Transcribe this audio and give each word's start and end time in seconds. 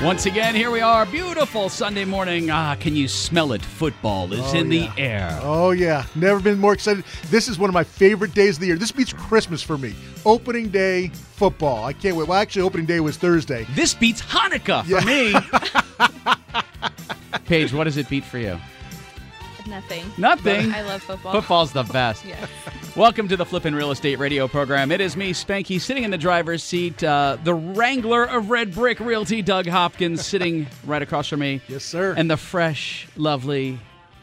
Once 0.00 0.26
again, 0.26 0.52
here 0.54 0.70
we 0.72 0.80
are. 0.80 1.06
Beautiful 1.06 1.68
Sunday 1.68 2.04
morning. 2.04 2.50
Ah, 2.50 2.74
can 2.74 2.96
you 2.96 3.06
smell 3.06 3.52
it? 3.52 3.62
Football 3.62 4.32
is 4.32 4.40
Oh, 4.52 4.58
in 4.58 4.72
yeah. 4.72 4.92
the 4.94 5.00
air. 5.00 5.38
Oh 5.42 5.70
yeah, 5.70 6.04
never 6.16 6.40
been 6.40 6.58
more 6.58 6.72
excited. 6.72 7.04
This 7.30 7.46
is 7.46 7.56
one 7.56 7.70
of 7.70 7.74
my 7.74 7.84
favorite 7.84 8.34
days 8.34 8.56
of 8.56 8.62
the 8.62 8.66
year. 8.66 8.76
This 8.76 8.90
beats 8.90 9.12
Christmas 9.12 9.62
for 9.62 9.78
me. 9.78 9.94
Opening 10.26 10.70
day 10.70 11.08
football. 11.08 11.84
I 11.84 11.92
can't 11.92 12.16
wait. 12.16 12.26
Well, 12.26 12.36
actually, 12.38 12.62
opening 12.62 12.86
day 12.86 12.98
was 12.98 13.16
Thursday. 13.16 13.64
This 13.76 13.94
beats 13.94 14.20
Hanukkah 14.20 14.84
for 14.84 15.06
me. 15.06 15.34
Paige, 17.46 17.72
what 17.72 17.84
does 17.84 17.96
it 17.96 18.08
beat 18.08 18.24
for 18.24 18.38
you? 18.38 18.58
Nothing. 19.72 20.04
Nothing. 20.18 20.70
I 20.70 20.82
love 20.82 21.02
football. 21.02 21.32
Football's 21.32 21.72
the 21.72 21.82
best. 21.84 22.26
Yes. 22.26 22.46
Welcome 22.94 23.26
to 23.28 23.38
the 23.38 23.46
Flippin' 23.46 23.74
Real 23.74 23.90
Estate 23.90 24.18
Radio 24.18 24.46
program. 24.46 24.92
It 24.92 25.00
is 25.00 25.16
me, 25.16 25.32
Spanky, 25.32 25.80
sitting 25.80 26.04
in 26.04 26.10
the 26.10 26.18
driver's 26.18 26.62
seat. 26.62 27.02
Uh, 27.02 27.38
the 27.42 27.54
wrangler 27.54 28.24
of 28.24 28.50
Red 28.50 28.74
Brick 28.74 29.00
Realty, 29.00 29.40
Doug 29.40 29.66
Hopkins, 29.66 30.26
sitting 30.26 30.66
right 30.84 31.00
across 31.00 31.28
from 31.28 31.40
me. 31.40 31.62
Yes, 31.68 31.84
sir. 31.86 32.12
And 32.18 32.30
the 32.30 32.36
fresh, 32.36 33.08
lovely 33.16 33.78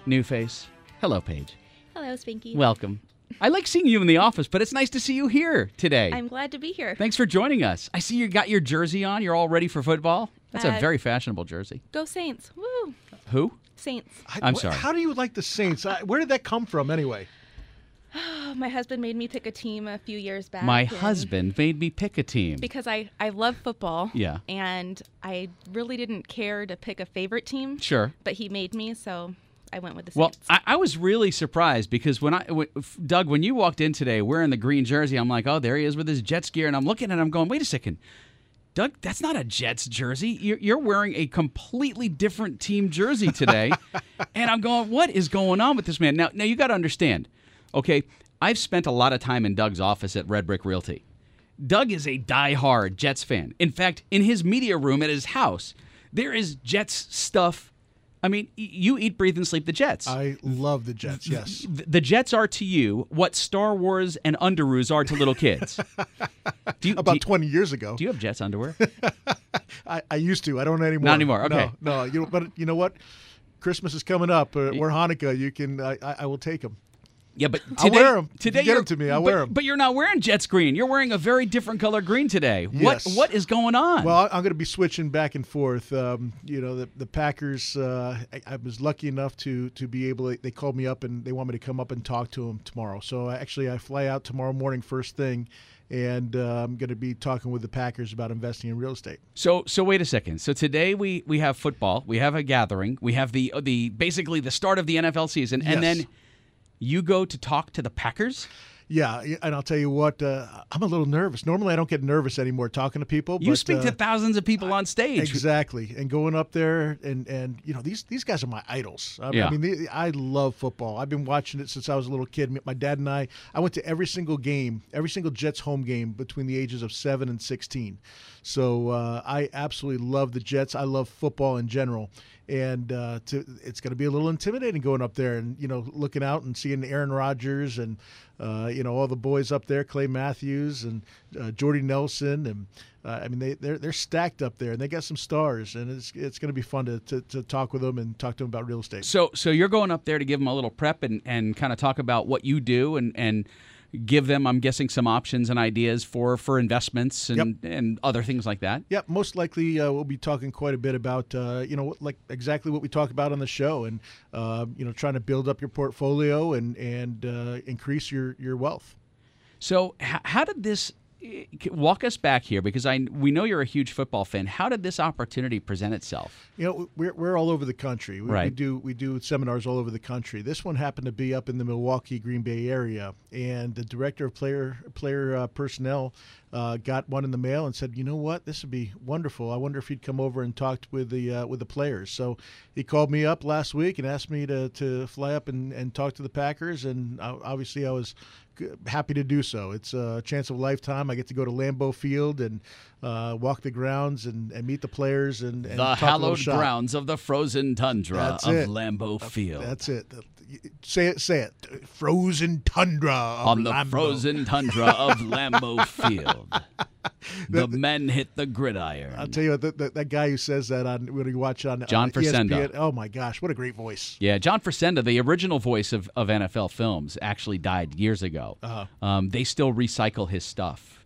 new 0.05 0.22
face. 0.22 0.67
Hello, 1.02 1.20
Paige. 1.20 1.55
Hello, 1.95 2.13
Spanky. 2.13 2.55
Welcome. 2.55 3.00
I 3.41 3.47
like 3.50 3.66
seeing 3.66 3.88
you 3.88 4.02
in 4.02 4.08
the 4.08 4.17
office, 4.17 4.47
but 4.47 4.61
it's 4.61 4.72
nice 4.72 4.91
to 4.91 5.00
see 5.00 5.16
you 5.16 5.30
here 5.30 5.72
today. 5.77 6.11
I'm 6.13 6.27
glad 6.27 6.52
to 6.52 6.59
be 6.59 6.73
here. 6.73 6.94
Thanks 6.95 7.16
for 7.16 7.25
joining 7.25 7.63
us. 7.63 7.89
I 7.91 8.00
see 8.00 8.17
you 8.17 8.28
got 8.28 8.50
your 8.50 8.59
jersey 8.59 9.03
on. 9.03 9.23
You're 9.23 9.34
all 9.36 9.50
ready 9.50 9.67
for 9.67 9.81
football. 9.81 10.30
That's 10.52 10.66
a 10.66 10.75
Uh, 10.75 10.80
very 10.80 11.00
fashionable 11.00 11.45
jersey. 11.45 11.81
Go 11.91 12.06
Saints. 12.06 12.52
Woo. 12.56 12.94
Who? 13.31 13.53
Saints. 13.80 14.09
I- 14.27 14.39
I'm 14.44 14.53
wh- 14.55 14.59
sorry. 14.59 14.75
How 14.75 14.91
do 14.94 14.99
you 14.99 15.13
like 15.13 15.33
the 15.33 15.41
Saints? 15.41 15.85
I, 15.85 16.03
where 16.03 16.19
did 16.19 16.30
that 16.30 16.44
come 16.44 16.66
from, 16.66 16.91
anyway? 16.91 17.27
Oh, 18.16 18.53
my 18.58 18.69
husband 18.69 19.02
made 19.02 19.16
me 19.16 19.27
pick 19.27 19.45
a 19.45 19.52
team 19.52 19.88
a 19.88 19.97
few 19.97 20.17
years 20.17 20.49
back. 20.49 20.63
My 20.63 20.83
husband 20.85 21.58
made 21.58 21.80
me 21.80 21.89
pick 21.89 22.17
a 22.17 22.23
team. 22.23 22.57
Because 22.59 22.88
I, 22.88 23.09
I 23.19 23.30
love 23.30 23.55
football. 23.63 24.11
Yeah. 24.13 24.39
And 24.47 25.02
I 25.23 25.50
really 25.72 25.97
didn't 25.97 26.27
care 26.27 26.66
to 26.66 26.75
pick 26.75 27.00
a 27.00 27.05
favorite 27.05 27.45
team. 27.45 27.77
Sure. 27.80 28.13
But 28.23 28.33
he 28.33 28.50
made 28.50 28.73
me, 28.73 28.94
so 28.95 29.35
I 29.72 29.77
went 29.80 29.95
with 29.95 30.05
the 30.07 30.11
Well, 30.16 30.31
Saints. 30.31 30.47
I, 30.50 30.59
I 30.66 30.75
was 30.77 30.97
really 30.97 31.30
surprised 31.31 31.89
because 31.91 32.19
when 32.22 32.33
I, 32.33 32.44
w- 32.45 32.69
Doug, 33.05 33.27
when 33.27 33.44
you 33.44 33.53
walked 33.55 33.80
in 33.81 33.94
today 33.94 34.22
wearing 34.23 34.50
the 34.50 34.57
green 34.57 34.85
jersey, 34.85 35.16
I'm 35.17 35.30
like, 35.30 35.45
oh, 35.45 35.59
there 35.59 35.77
he 35.77 35.85
is 35.85 35.95
with 35.95 36.07
his 36.07 36.22
Jets 36.23 36.50
gear, 36.50 36.66
and 36.67 36.75
I'm 36.75 36.85
looking 36.85 37.11
at 37.11 37.19
him 37.19 37.30
going, 37.30 37.47
wait 37.47 37.61
a 37.61 37.66
second, 37.66 37.97
Doug, 38.73 38.94
that's 39.02 39.22
not 39.22 39.36
a 39.36 39.44
Jets 39.44 39.88
jersey. 39.88 40.30
You're, 40.30 40.58
you're 40.59 40.78
wearing 40.78 41.16
a 41.16 41.28
completely 41.28 42.08
different 42.08 42.59
team 42.59 42.89
jersey 42.89 43.31
today, 43.31 43.72
and 44.36 44.50
I'm 44.50 44.62
going, 44.62 44.89
what 44.89 45.09
is 45.09 45.28
going 45.28 45.59
on 45.59 45.75
with 45.75 45.86
this 45.86 46.00
man? 46.00 46.16
Now, 46.16 46.30
now 46.34 46.44
you 46.44 46.56
got 46.56 46.67
to 46.67 46.73
understand, 46.73 47.28
okay? 47.73 48.03
I've 48.42 48.58
spent 48.58 48.86
a 48.86 48.92
lot 48.92 49.12
of 49.12 49.20
time 49.20 49.45
in 49.45 49.56
Doug's 49.56 49.81
office 49.81 50.16
at 50.16 50.28
Red 50.30 50.47
Brick 50.47 50.64
Realty. 50.64 51.03
Doug 51.66 51.92
is 51.92 52.08
a 52.08 52.17
die-hard 52.17 52.97
Jets 52.97 53.23
fan. 53.23 53.53
In 53.59 53.72
fact, 53.72 54.03
in 54.12 54.23
his 54.23 54.44
media 54.44 54.78
room 54.78 55.03
at 55.03 55.09
his 55.09 55.25
house, 55.25 55.73
there 56.14 56.34
is 56.34 56.56
Jets 56.56 57.08
stuff. 57.09 57.69
I 58.22 58.28
mean, 58.28 58.50
you 58.58 58.98
eat, 58.98 59.17
breathe, 59.17 59.38
and 59.38 59.48
sleep 59.48 59.66
the 59.66 59.72
Jets. 59.72 60.06
I 60.08 60.36
love 60.44 60.86
the 60.86 60.94
Jets. 60.94 61.28
Yes. 61.28 61.59
Th- 61.62 61.86
the 61.88 62.02
Jets 62.02 62.34
are 62.34 62.48
to 62.50 62.66
you 62.66 63.08
what 63.09 63.34
Star 63.34 63.73
Wars 63.73 64.17
and 64.25 64.36
underoos 64.42 64.94
are 64.94 65.06
to 65.06 65.16
little 65.16 65.36
kids. 65.36 65.80
Do 66.81 66.90
you, 66.90 66.95
About 66.97 67.14
you- 67.16 67.20
20 67.22 67.47
years 67.47 67.72
ago, 67.73 67.95
do 67.95 68.03
you 68.03 68.09
have 68.09 68.20
Jets 68.20 68.42
underwear? 68.42 68.75
I, 69.88 70.02
I 70.12 70.16
used 70.16 70.44
to. 70.45 70.59
I 70.59 70.64
don't 70.64 70.81
anymore. 70.84 71.06
Not 71.06 71.13
anymore, 71.16 71.44
okay. 71.46 71.72
No, 71.81 71.97
no. 71.97 72.03
You 72.03 72.25
but 72.25 72.44
you 72.58 72.66
know 72.66 72.75
what? 72.75 72.94
Christmas 73.59 73.94
is 73.94 74.03
coming 74.03 74.29
up, 74.29 74.56
uh, 74.56 74.69
or 74.69 74.90
Hanukkah. 74.90 75.38
You 75.38 75.52
can. 75.52 75.81
I, 75.81 75.97
I 76.02 76.16
I 76.19 76.25
will 76.25 76.38
take 76.38 76.62
them. 76.62 76.78
Yeah, 77.39 77.47
but 77.47 77.61
today, 77.77 77.97
wear 77.97 78.17
'em. 78.17 78.25
If 78.25 78.45
you 78.45 78.51
Today 78.51 78.63
get 78.63 78.72
'em 78.72 78.75
you're- 78.75 78.85
to 78.85 78.97
me, 78.97 79.09
I'll 79.09 79.19
but, 79.22 79.23
wear 79.25 79.39
'em. 79.44 79.50
But 79.53 79.63
you're 79.63 79.77
not 79.77 79.95
wearing 79.95 80.19
Jets 80.19 80.45
green. 80.45 80.75
You're 80.75 80.85
wearing 80.88 81.11
a 81.11 81.17
very 81.17 81.45
different 81.45 81.79
color 81.79 82.01
green 82.01 82.27
today. 82.27 82.67
What 82.67 83.05
Yes. 83.05 83.16
What 83.16 83.33
is 83.33 83.45
going 83.45 83.75
on? 83.75 84.03
Well, 84.03 84.25
I'm 84.31 84.44
going 84.44 84.50
to 84.51 84.53
be 84.55 84.66
switching 84.66 85.09
back 85.09 85.35
and 85.35 85.47
forth. 85.47 85.94
Um, 85.94 86.33
you 86.45 86.59
know, 86.61 86.75
the 86.75 86.89
the 86.97 87.05
Packers. 87.05 87.78
Uh, 87.78 88.17
I, 88.33 88.41
I 88.45 88.55
was 88.57 88.81
lucky 88.81 89.07
enough 89.07 89.38
to 89.38 89.69
to 89.72 89.88
be 89.88 90.09
able. 90.09 90.31
to 90.33 90.39
They 90.41 90.51
called 90.51 90.75
me 90.75 90.85
up 90.85 91.03
and 91.03 91.23
they 91.23 91.31
want 91.31 91.47
me 91.49 91.53
to 91.53 91.59
come 91.66 91.79
up 91.79 91.91
and 91.91 92.03
talk 92.03 92.29
to 92.31 92.45
them 92.47 92.59
tomorrow. 92.66 92.99
So 92.99 93.28
I, 93.28 93.35
actually, 93.38 93.69
I 93.69 93.78
fly 93.78 94.05
out 94.07 94.23
tomorrow 94.23 94.51
morning 94.53 94.81
first 94.81 95.16
thing, 95.16 95.47
and 95.89 96.35
uh, 96.35 96.63
I'm 96.63 96.75
going 96.75 96.89
to 96.89 96.95
be 96.95 97.13
talking 97.13 97.51
with 97.51 97.61
the 97.61 97.67
Packers 97.69 98.11
about 98.13 98.31
investing 98.31 98.69
in 98.69 98.78
real 98.78 98.91
estate. 98.91 99.19
So 99.33 99.63
so 99.66 99.83
wait 99.83 100.01
a 100.01 100.05
second. 100.05 100.41
So 100.41 100.51
today 100.53 100.94
we 100.94 101.23
we 101.25 101.39
have 101.39 101.55
football. 101.57 102.03
We 102.05 102.17
have 102.19 102.35
a 102.35 102.44
gathering. 102.44 102.97
We 103.01 103.13
have 103.13 103.31
the 103.31 103.53
the 103.61 103.89
basically 103.89 104.39
the 104.41 104.51
start 104.51 104.78
of 104.78 104.88
the 104.88 104.97
NFL 104.97 105.29
season, 105.29 105.61
and 105.61 105.81
Yes. 105.81 105.97
then 105.97 106.07
you 106.79 107.01
go 107.01 107.25
to 107.25 107.38
talk 107.38 107.72
to 107.73 107.81
the 107.81 107.90
Packers. 107.90 108.47
Yeah, 108.91 109.23
and 109.44 109.53
I'll 109.53 109.62
tell 109.62 109.78
you 109.78 109.91
what, 109.91 110.19
uh, 110.23 110.47
I'm 110.72 110.81
a 110.81 110.88
little 110.88 111.06
nervous. 111.06 111.45
Normally, 111.45 111.73
I 111.73 111.75
don't 111.75 111.88
get 111.88 112.01
nervous 112.01 112.40
anymore 112.40 112.69
talking 112.69 113.01
to 113.01 113.06
people. 113.06 113.38
You 113.40 113.51
but, 113.51 113.59
speak 113.59 113.78
uh, 113.78 113.84
to 113.84 113.91
thousands 113.91 114.35
of 114.35 114.44
people 114.44 114.73
on 114.73 114.88
stage. 114.88 115.19
Exactly, 115.19 115.94
and 115.95 116.09
going 116.09 116.34
up 116.34 116.53
there 116.53 116.97
and 117.03 117.28
and 117.28 117.59
you 117.63 117.75
know 117.75 117.84
these 117.84 118.01
these 118.03 118.23
guys 118.23 118.44
are 118.44 118.47
my 118.47 118.63
idols. 118.67 119.19
I, 119.22 119.29
Yeah. 119.29 119.45
I 119.45 119.51
mean, 119.51 119.62
they, 119.62 119.88
I 119.90 120.09
love 120.09 120.56
football. 120.56 120.97
I've 120.97 121.07
been 121.07 121.23
watching 121.23 121.59
it 121.59 121.69
since 121.69 121.88
I 121.88 121.95
was 121.95 122.07
a 122.07 122.09
little 122.09 122.25
kid. 122.25 122.59
My 122.66 122.73
dad 122.73 122.97
and 122.97 123.07
I, 123.07 123.28
I 123.53 123.59
went 123.59 123.75
to 123.75 123.85
every 123.85 124.07
single 124.07 124.38
game, 124.38 124.81
every 124.91 125.09
single 125.09 125.31
Jets 125.31 125.59
home 125.59 125.84
game 125.84 126.13
between 126.13 126.47
the 126.47 126.57
ages 126.57 126.81
of 126.81 126.91
seven 126.91 127.29
and 127.29 127.40
sixteen. 127.40 128.00
So 128.41 128.90
uh, 128.90 129.22
I 129.23 129.50
absolutely 129.53 130.03
love 130.03 130.31
the 130.31 130.40
Jets. 130.40 130.73
I 130.73 130.85
love 130.85 131.09
football 131.09 131.57
in 131.57 131.67
general. 131.67 132.09
And 132.49 132.91
uh, 132.91 133.19
to, 133.27 133.45
it's 133.63 133.79
going 133.79 133.91
to 133.91 133.95
be 133.95 134.05
a 134.05 134.11
little 134.11 134.29
intimidating 134.29 134.81
going 134.81 135.03
up 135.03 135.13
there 135.13 135.35
and 135.35 135.55
you 135.59 135.67
know 135.67 135.85
looking 135.93 136.23
out 136.23 136.41
and 136.41 136.57
seeing 136.57 136.83
Aaron 136.83 137.11
Rodgers 137.11 137.77
and 137.77 137.97
uh, 138.39 138.71
you 138.73 138.83
know 138.83 138.95
all 138.95 139.07
the 139.07 139.15
boys 139.15 139.51
up 139.51 139.65
there, 139.65 139.83
Clay 139.83 140.07
Matthews 140.07 140.83
and 140.83 141.03
uh, 141.39 141.51
Jordy 141.51 141.83
Nelson 141.83 142.47
and 142.47 142.65
uh, 143.05 143.19
I 143.23 143.27
mean 143.27 143.37
they 143.37 143.53
they're, 143.53 143.77
they're 143.77 143.93
stacked 143.93 144.41
up 144.41 144.57
there 144.57 144.71
and 144.71 144.81
they 144.81 144.87
got 144.87 145.03
some 145.03 145.17
stars 145.17 145.75
and 145.75 145.91
it's 145.91 146.11
it's 146.15 146.39
going 146.39 146.49
to 146.49 146.53
be 146.53 146.63
fun 146.63 146.85
to, 146.85 146.99
to, 147.01 147.21
to 147.21 147.43
talk 147.43 147.71
with 147.71 147.83
them 147.83 147.99
and 147.99 148.17
talk 148.17 148.35
to 148.37 148.43
them 148.43 148.49
about 148.49 148.67
real 148.67 148.79
estate. 148.79 149.05
So 149.05 149.29
so 149.35 149.51
you're 149.51 149.67
going 149.67 149.91
up 149.91 150.05
there 150.05 150.17
to 150.17 150.25
give 150.25 150.39
them 150.39 150.47
a 150.47 150.55
little 150.55 150.71
prep 150.71 151.03
and, 151.03 151.21
and 151.25 151.55
kind 151.55 151.71
of 151.71 151.77
talk 151.77 151.99
about 151.99 152.25
what 152.25 152.45
you 152.45 152.59
do 152.59 152.97
and, 152.97 153.11
and 153.16 153.47
give 154.05 154.27
them, 154.27 154.45
I'm 154.45 154.59
guessing, 154.59 154.89
some 154.89 155.07
options 155.07 155.50
and 155.50 155.57
ideas 155.57 156.03
for, 156.03 156.38
for 156.38 156.59
investments 156.59 157.29
and, 157.29 157.57
and 157.63 158.00
other 158.03 158.23
things 158.23 158.45
like 158.45 158.59
that. 158.59 158.83
Yeah, 158.89 159.01
most 159.07 159.35
likely 159.35 159.79
uh, 159.79 159.91
we'll 159.91 160.03
be 160.03 160.17
talking 160.17 160.51
quite 160.51 160.73
a 160.73 160.77
bit 160.77 160.95
about 160.95 161.33
uh, 161.33 161.66
you 161.67 161.75
know 161.75 161.95
like 161.99 162.17
exactly 162.29 162.72
what 162.72 162.81
we 162.81 162.89
talk 162.89 163.11
about 163.11 163.31
on 163.31 163.39
the 163.39 163.47
show, 163.47 163.85
and 163.85 163.99
uh, 164.33 164.66
you 164.75 164.85
know 164.85 164.91
trying 164.91 165.13
to 165.13 165.19
build 165.19 165.47
up 165.47 165.61
your 165.61 165.69
portfolio 165.69 166.53
and 166.53 166.78
and 166.78 167.25
uh, 167.25 167.61
increase 167.66 168.11
your 168.11 168.35
your 168.39 168.55
wealth. 168.55 168.95
So 169.59 169.95
how 169.99 170.45
did 170.45 170.63
this 170.63 170.94
walk 171.72 172.03
us 172.03 172.16
back 172.18 172.44
here 172.44 172.62
because 172.62 172.85
I 172.85 173.00
we 173.12 173.31
know 173.31 173.44
you're 173.44 173.62
a 173.62 173.66
huge 173.66 173.91
football 173.91 174.24
fan. 174.25 174.46
How 174.47 174.69
did 174.69 174.84
this 174.84 175.00
opportunity 175.00 175.59
present 175.59 175.94
itself? 175.94 176.50
You 176.57 176.66
know, 176.66 176.90
we're, 176.96 177.13
we're 177.13 177.38
all 177.38 177.50
over 177.50 177.66
the 177.66 177.74
country. 177.74 178.22
We, 178.22 178.28
we 178.28 178.34
Right. 178.34 178.56
do 178.56 178.78
we 178.80 178.94
do 178.94 179.19
seminars 179.19 179.68
all 179.68 179.78
over 179.78 179.91
the 179.91 180.00
country. 180.00 180.41
This 180.41 180.63
one 180.63 180.75
happened 180.75 181.06
to 181.06 181.12
be 181.12 181.34
up 181.34 181.50
in 181.50 181.58
the 181.58 181.66
Milwaukee 181.66 182.19
Green 182.19 182.41
Bay 182.41 182.69
area, 182.69 183.13
and 183.31 183.75
the 183.75 183.84
director 183.84 184.25
of 184.25 184.34
player 184.34 184.78
player 184.96 185.35
uh, 185.35 185.47
personnel 185.47 186.13
uh, 186.53 186.78
got 186.78 187.08
one 187.09 187.24
in 187.25 187.31
the 187.31 187.38
mail 187.38 187.66
and 187.66 187.75
said, 187.75 187.97
"You 187.97 188.03
know 188.03 188.16
what? 188.16 188.46
This 188.46 188.63
would 188.63 188.72
be 188.72 188.94
wonderful. 189.06 189.52
I 189.52 189.58
wonder 189.58 189.79
if 189.79 189.88
he'd 189.90 190.02
come 190.02 190.19
over 190.22 190.41
and 190.41 190.56
talked 190.56 190.88
with 190.91 191.09
the 191.09 191.34
uh, 191.34 191.46
with 191.47 191.59
the 191.59 191.66
players." 191.66 192.12
So 192.12 192.38
he 192.75 192.84
called 192.84 193.12
me 193.12 193.25
up 193.25 193.44
last 193.44 193.74
week 193.74 194.00
and 194.00 194.08
asked 194.08 194.29
me 194.29 194.46
to, 194.46 194.69
to 194.69 195.06
fly 195.08 195.34
up 195.34 195.50
and, 195.50 195.74
and 195.74 195.94
talk 195.94 196.13
to 196.13 196.24
the 196.24 196.29
Packers, 196.29 196.85
and 196.85 197.19
uh, 197.19 197.35
obviously 197.44 197.85
I 197.85 197.91
was 197.91 198.16
happy 198.88 199.14
to 199.14 199.23
do 199.23 199.41
so. 199.44 199.72
It's 199.72 199.94
a 199.94 200.22
chance 200.23 200.50
of 200.50 200.58
a 200.58 200.59
lifetime. 200.59 201.09
I 201.09 201.16
get 201.16 201.28
to 201.28 201.34
go 201.34 201.46
to 201.46 201.52
Lambeau 201.52 201.94
Field 201.94 202.41
and 202.41 202.61
uh, 203.02 203.38
walk 203.40 203.61
the 203.61 203.72
grounds 203.72 204.26
and, 204.26 204.52
and 204.52 204.66
meet 204.67 204.82
the 204.82 204.88
players 204.88 205.41
and, 205.41 205.66
and 205.66 205.79
the 205.79 205.96
talk 205.96 206.02
a 206.02 206.17
little 206.17 206.35
hallowed 206.35 206.46
grounds 206.46 206.94
of 206.94 207.08
the 207.08 207.17
frozen 207.17 207.76
tundra 207.76 208.17
That's 208.17 208.47
of 208.47 208.56
it. 208.56 208.70
Lambeau 208.70 209.22
Field. 209.22 209.64
That's 209.64 209.90
it. 209.90 210.11
Say 210.81 211.07
it. 211.07 211.22
Say 211.22 211.40
it. 211.40 211.87
Frozen 211.87 212.61
tundra 212.66 213.13
of 213.13 213.47
on 213.47 213.63
the 213.63 213.72
Lambeau. 213.72 213.90
frozen 213.90 214.46
tundra 214.46 214.87
of 214.87 215.17
Lambeau 215.19 215.85
Field. 215.85 216.47
The 217.49 217.67
men 217.67 218.09
hit 218.09 218.35
the 218.35 218.46
gridiron. 218.46 219.13
I'll 219.17 219.28
tell 219.28 219.43
you 219.43 219.51
what. 219.51 219.61
That, 219.61 219.78
that, 219.78 219.93
that 219.93 220.09
guy 220.09 220.29
who 220.29 220.37
says 220.37 220.69
that 220.69 220.85
on 220.85 221.13
when 221.13 221.28
you 221.28 221.37
watch 221.37 221.66
on 221.66 221.85
John 221.87 222.03
on 222.03 222.11
Facenda. 222.11 222.72
Oh 222.73 222.91
my 222.91 223.07
gosh, 223.07 223.41
what 223.41 223.51
a 223.51 223.53
great 223.53 223.75
voice. 223.75 224.17
Yeah, 224.19 224.37
John 224.37 224.59
Facenda, 224.59 225.03
the 225.03 225.19
original 225.22 225.59
voice 225.59 225.93
of, 225.93 226.09
of 226.16 226.28
NFL 226.28 226.72
films, 226.72 227.17
actually 227.22 227.57
died 227.57 227.95
years 227.95 228.23
ago. 228.23 228.57
Uh-huh. 228.63 228.85
Um, 229.05 229.29
they 229.29 229.43
still 229.43 229.73
recycle 229.73 230.29
his 230.29 230.43
stuff, 230.43 231.05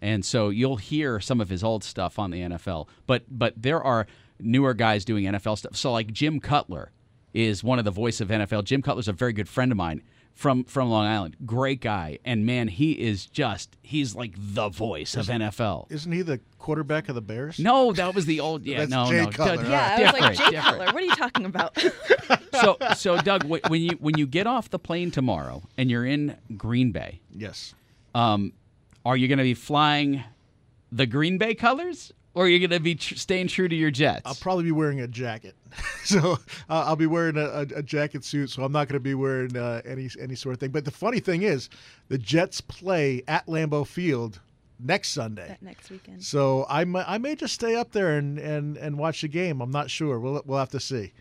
and 0.00 0.24
so 0.24 0.50
you'll 0.50 0.76
hear 0.76 1.20
some 1.20 1.40
of 1.40 1.48
his 1.48 1.64
old 1.64 1.82
stuff 1.84 2.18
on 2.18 2.30
the 2.30 2.40
NFL. 2.40 2.88
But 3.06 3.24
but 3.28 3.54
there 3.56 3.82
are 3.82 4.06
newer 4.40 4.74
guys 4.74 5.04
doing 5.04 5.24
NFL 5.24 5.58
stuff. 5.58 5.76
So 5.76 5.92
like 5.92 6.12
Jim 6.12 6.40
Cutler 6.40 6.90
is 7.34 7.62
one 7.62 7.78
of 7.78 7.84
the 7.84 7.90
voice 7.90 8.20
of 8.20 8.28
NFL. 8.28 8.64
Jim 8.64 8.80
Cutler's 8.80 9.08
a 9.08 9.12
very 9.12 9.32
good 9.34 9.48
friend 9.48 9.70
of 9.72 9.76
mine. 9.76 10.02
from 10.34 10.64
from 10.64 10.88
Long 10.90 11.06
Island. 11.06 11.36
Great 11.46 11.80
guy, 11.80 12.18
and 12.24 12.44
man, 12.46 12.66
he 12.68 12.92
is 12.92 13.26
just 13.26 13.76
he's 13.82 14.14
like 14.16 14.32
the 14.36 14.68
voice 14.68 15.14
of 15.16 15.26
NFL. 15.26 15.86
Isn't 15.92 16.10
he 16.10 16.22
the 16.22 16.40
quarterback 16.58 17.08
of 17.08 17.14
the 17.14 17.20
Bears? 17.20 17.58
No, 17.60 17.92
that 17.92 18.14
was 18.16 18.26
the 18.26 18.40
old. 18.40 18.64
Yeah, 18.64 18.78
That's 18.86 18.90
no, 18.90 19.06
Jay 19.10 19.24
no. 19.24 19.30
Cutler. 19.30 19.56
Doug- 19.62 19.66
Yeah, 19.70 19.96
I 19.98 20.02
was 20.02 20.12
like, 20.12 20.12
different, 20.14 20.36
Jay 20.38 20.44
different. 20.56 20.64
Cutler, 20.66 20.86
what 20.86 20.96
are 20.96 21.00
you 21.06 21.14
talking 21.16 21.44
about? 21.46 21.78
So, 22.60 22.76
so 22.96 23.20
Doug, 23.20 23.44
when 23.44 23.80
you 23.82 23.90
when 24.00 24.16
you 24.16 24.26
get 24.28 24.46
off 24.46 24.70
the 24.70 24.78
plane 24.78 25.10
tomorrow 25.10 25.62
and 25.76 25.90
you're 25.90 26.06
in 26.06 26.36
Green 26.56 26.92
Bay, 26.92 27.20
Yes. 27.34 27.74
um, 28.14 28.52
are 29.04 29.16
you 29.16 29.26
going 29.26 29.38
to 29.38 29.44
be 29.44 29.54
flying 29.54 30.22
the 30.92 31.04
Green 31.04 31.36
Bay 31.36 31.54
colors, 31.54 32.12
or 32.34 32.48
you're 32.48 32.58
going 32.58 32.70
to 32.70 32.80
be 32.80 32.94
tr- 32.96 33.14
staying 33.14 33.48
true 33.48 33.68
to 33.68 33.74
your 33.74 33.90
Jets? 33.90 34.22
I'll 34.24 34.34
probably 34.34 34.64
be 34.64 34.72
wearing 34.72 35.00
a 35.00 35.08
jacket, 35.08 35.54
so 36.04 36.32
uh, 36.68 36.84
I'll 36.86 36.96
be 36.96 37.06
wearing 37.06 37.36
a, 37.36 37.46
a, 37.46 37.60
a 37.76 37.82
jacket 37.82 38.24
suit. 38.24 38.50
So 38.50 38.64
I'm 38.64 38.72
not 38.72 38.88
going 38.88 38.96
to 38.96 39.00
be 39.00 39.14
wearing 39.14 39.56
uh, 39.56 39.82
any 39.84 40.08
any 40.20 40.34
sort 40.34 40.54
of 40.54 40.60
thing. 40.60 40.70
But 40.70 40.84
the 40.84 40.90
funny 40.90 41.20
thing 41.20 41.42
is, 41.42 41.70
the 42.08 42.18
Jets 42.18 42.60
play 42.60 43.22
at 43.28 43.46
Lambeau 43.46 43.86
Field 43.86 44.40
next 44.80 45.10
Sunday. 45.10 45.48
that 45.48 45.62
next 45.62 45.90
weekend. 45.90 46.22
So 46.22 46.66
I 46.68 46.84
may, 46.84 47.04
I 47.06 47.18
may 47.18 47.34
just 47.36 47.54
stay 47.54 47.76
up 47.76 47.92
there 47.92 48.18
and, 48.18 48.38
and, 48.38 48.76
and 48.76 48.98
watch 48.98 49.22
the 49.22 49.28
game. 49.28 49.60
I'm 49.60 49.70
not 49.70 49.90
sure. 49.90 50.18
We'll 50.18 50.42
we'll 50.44 50.58
have 50.58 50.70
to 50.70 50.80
see. 50.80 51.12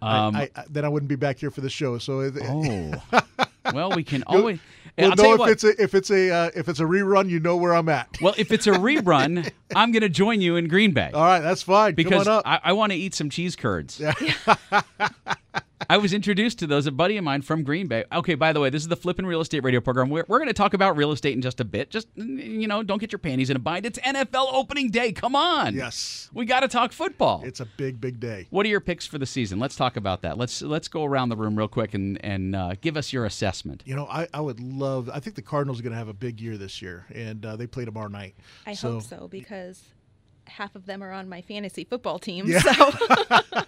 Um, 0.00 0.34
I, 0.34 0.50
I, 0.56 0.64
then 0.68 0.84
I 0.84 0.88
wouldn't 0.88 1.08
be 1.08 1.16
back 1.16 1.38
here 1.38 1.50
for 1.52 1.60
the 1.60 1.70
show. 1.70 1.96
So 1.98 2.20
it, 2.20 2.34
oh, 2.42 2.92
well, 3.72 3.90
we 3.90 4.04
can 4.04 4.22
always. 4.26 4.58
we'll 4.98 5.10
I'll 5.10 5.16
tell 5.16 5.24
know 5.24 5.32
if 5.34 5.38
what. 5.40 5.50
it's 5.50 5.64
a 5.64 5.82
if 5.82 5.94
it's 5.94 6.10
a 6.10 6.30
uh, 6.30 6.50
if 6.54 6.68
it's 6.68 6.80
a 6.80 6.84
rerun. 6.84 7.28
You 7.28 7.40
know 7.40 7.56
where 7.56 7.74
I'm 7.74 7.88
at. 7.88 8.18
well, 8.20 8.34
if 8.36 8.52
it's 8.52 8.66
a 8.66 8.72
rerun, 8.72 9.50
I'm 9.76 9.92
going 9.92 10.02
to 10.02 10.08
join 10.08 10.40
you 10.40 10.56
in 10.56 10.68
Green 10.68 10.92
Bay 10.92 11.10
All 11.12 11.22
right, 11.24 11.40
that's 11.40 11.62
fine. 11.62 11.94
because 11.94 12.24
Come 12.24 12.32
on 12.32 12.38
up. 12.38 12.42
I, 12.46 12.60
I 12.64 12.72
want 12.72 12.92
to 12.92 12.98
eat 12.98 13.14
some 13.14 13.30
cheese 13.30 13.56
curds. 13.56 14.00
I 15.88 15.98
was 15.98 16.12
introduced 16.12 16.58
to 16.60 16.66
those. 16.66 16.86
A 16.86 16.92
buddy 16.92 17.16
of 17.16 17.24
mine 17.24 17.42
from 17.42 17.62
Green 17.62 17.86
Bay. 17.86 18.04
Okay, 18.12 18.34
by 18.34 18.52
the 18.52 18.60
way, 18.60 18.70
this 18.70 18.82
is 18.82 18.88
the 18.88 18.96
Flippin' 18.96 19.26
Real 19.26 19.40
Estate 19.40 19.62
Radio 19.64 19.80
program. 19.80 20.10
We're, 20.10 20.24
we're 20.28 20.38
going 20.38 20.48
to 20.48 20.54
talk 20.54 20.74
about 20.74 20.96
real 20.96 21.12
estate 21.12 21.34
in 21.34 21.42
just 21.42 21.60
a 21.60 21.64
bit. 21.64 21.90
Just 21.90 22.08
you 22.16 22.66
know, 22.66 22.82
don't 22.82 22.98
get 22.98 23.12
your 23.12 23.18
panties 23.18 23.50
in 23.50 23.56
a 23.56 23.60
bind. 23.60 23.86
It's 23.86 23.98
NFL 23.98 24.52
opening 24.52 24.90
day. 24.90 25.12
Come 25.12 25.34
on. 25.36 25.74
yes, 25.74 26.30
We 26.32 26.44
got 26.44 26.60
to 26.60 26.68
talk 26.68 26.92
football. 26.92 27.42
it's 27.44 27.60
a 27.60 27.66
big 27.66 28.00
big 28.00 28.20
day. 28.20 28.46
What 28.50 28.66
are 28.66 28.68
your 28.68 28.80
picks 28.80 29.06
for 29.06 29.18
the 29.18 29.26
season? 29.26 29.58
Let's 29.58 29.76
talk 29.76 29.96
about 29.96 30.22
that. 30.22 30.38
Let's 30.38 30.62
let's 30.62 30.88
go 30.88 31.04
around 31.04 31.28
the 31.28 31.36
room 31.36 31.56
real 31.56 31.68
quick 31.68 31.94
and 31.94 32.22
and 32.24 32.54
uh, 32.54 32.74
give 32.80 32.96
us 32.96 33.12
your 33.12 33.24
assessment. 33.24 33.82
You 33.86 33.96
know, 33.96 34.06
I, 34.06 34.28
I 34.32 34.40
would 34.40 34.60
love. 34.60 35.10
I 35.12 35.20
think 35.20 35.36
the 35.36 35.42
Cardinals 35.42 35.80
are 35.80 35.82
going 35.82 35.92
to 35.92 35.98
have 35.98 36.08
a 36.08 36.14
big 36.14 36.40
year 36.40 36.56
this 36.56 36.82
year, 36.82 37.06
and 37.14 37.44
uh, 37.44 37.56
they 37.56 37.66
play 37.66 37.84
tomorrow 37.84 38.08
night. 38.08 38.34
I 38.66 38.74
so, 38.74 38.92
hope 38.92 39.02
so 39.02 39.28
because 39.28 39.82
half 40.46 40.74
of 40.74 40.86
them 40.86 41.02
are 41.02 41.12
on 41.12 41.28
my 41.28 41.40
fantasy 41.42 41.84
football 41.84 42.18
team. 42.18 42.46
Yeah. 42.46 42.60
So 42.60 42.90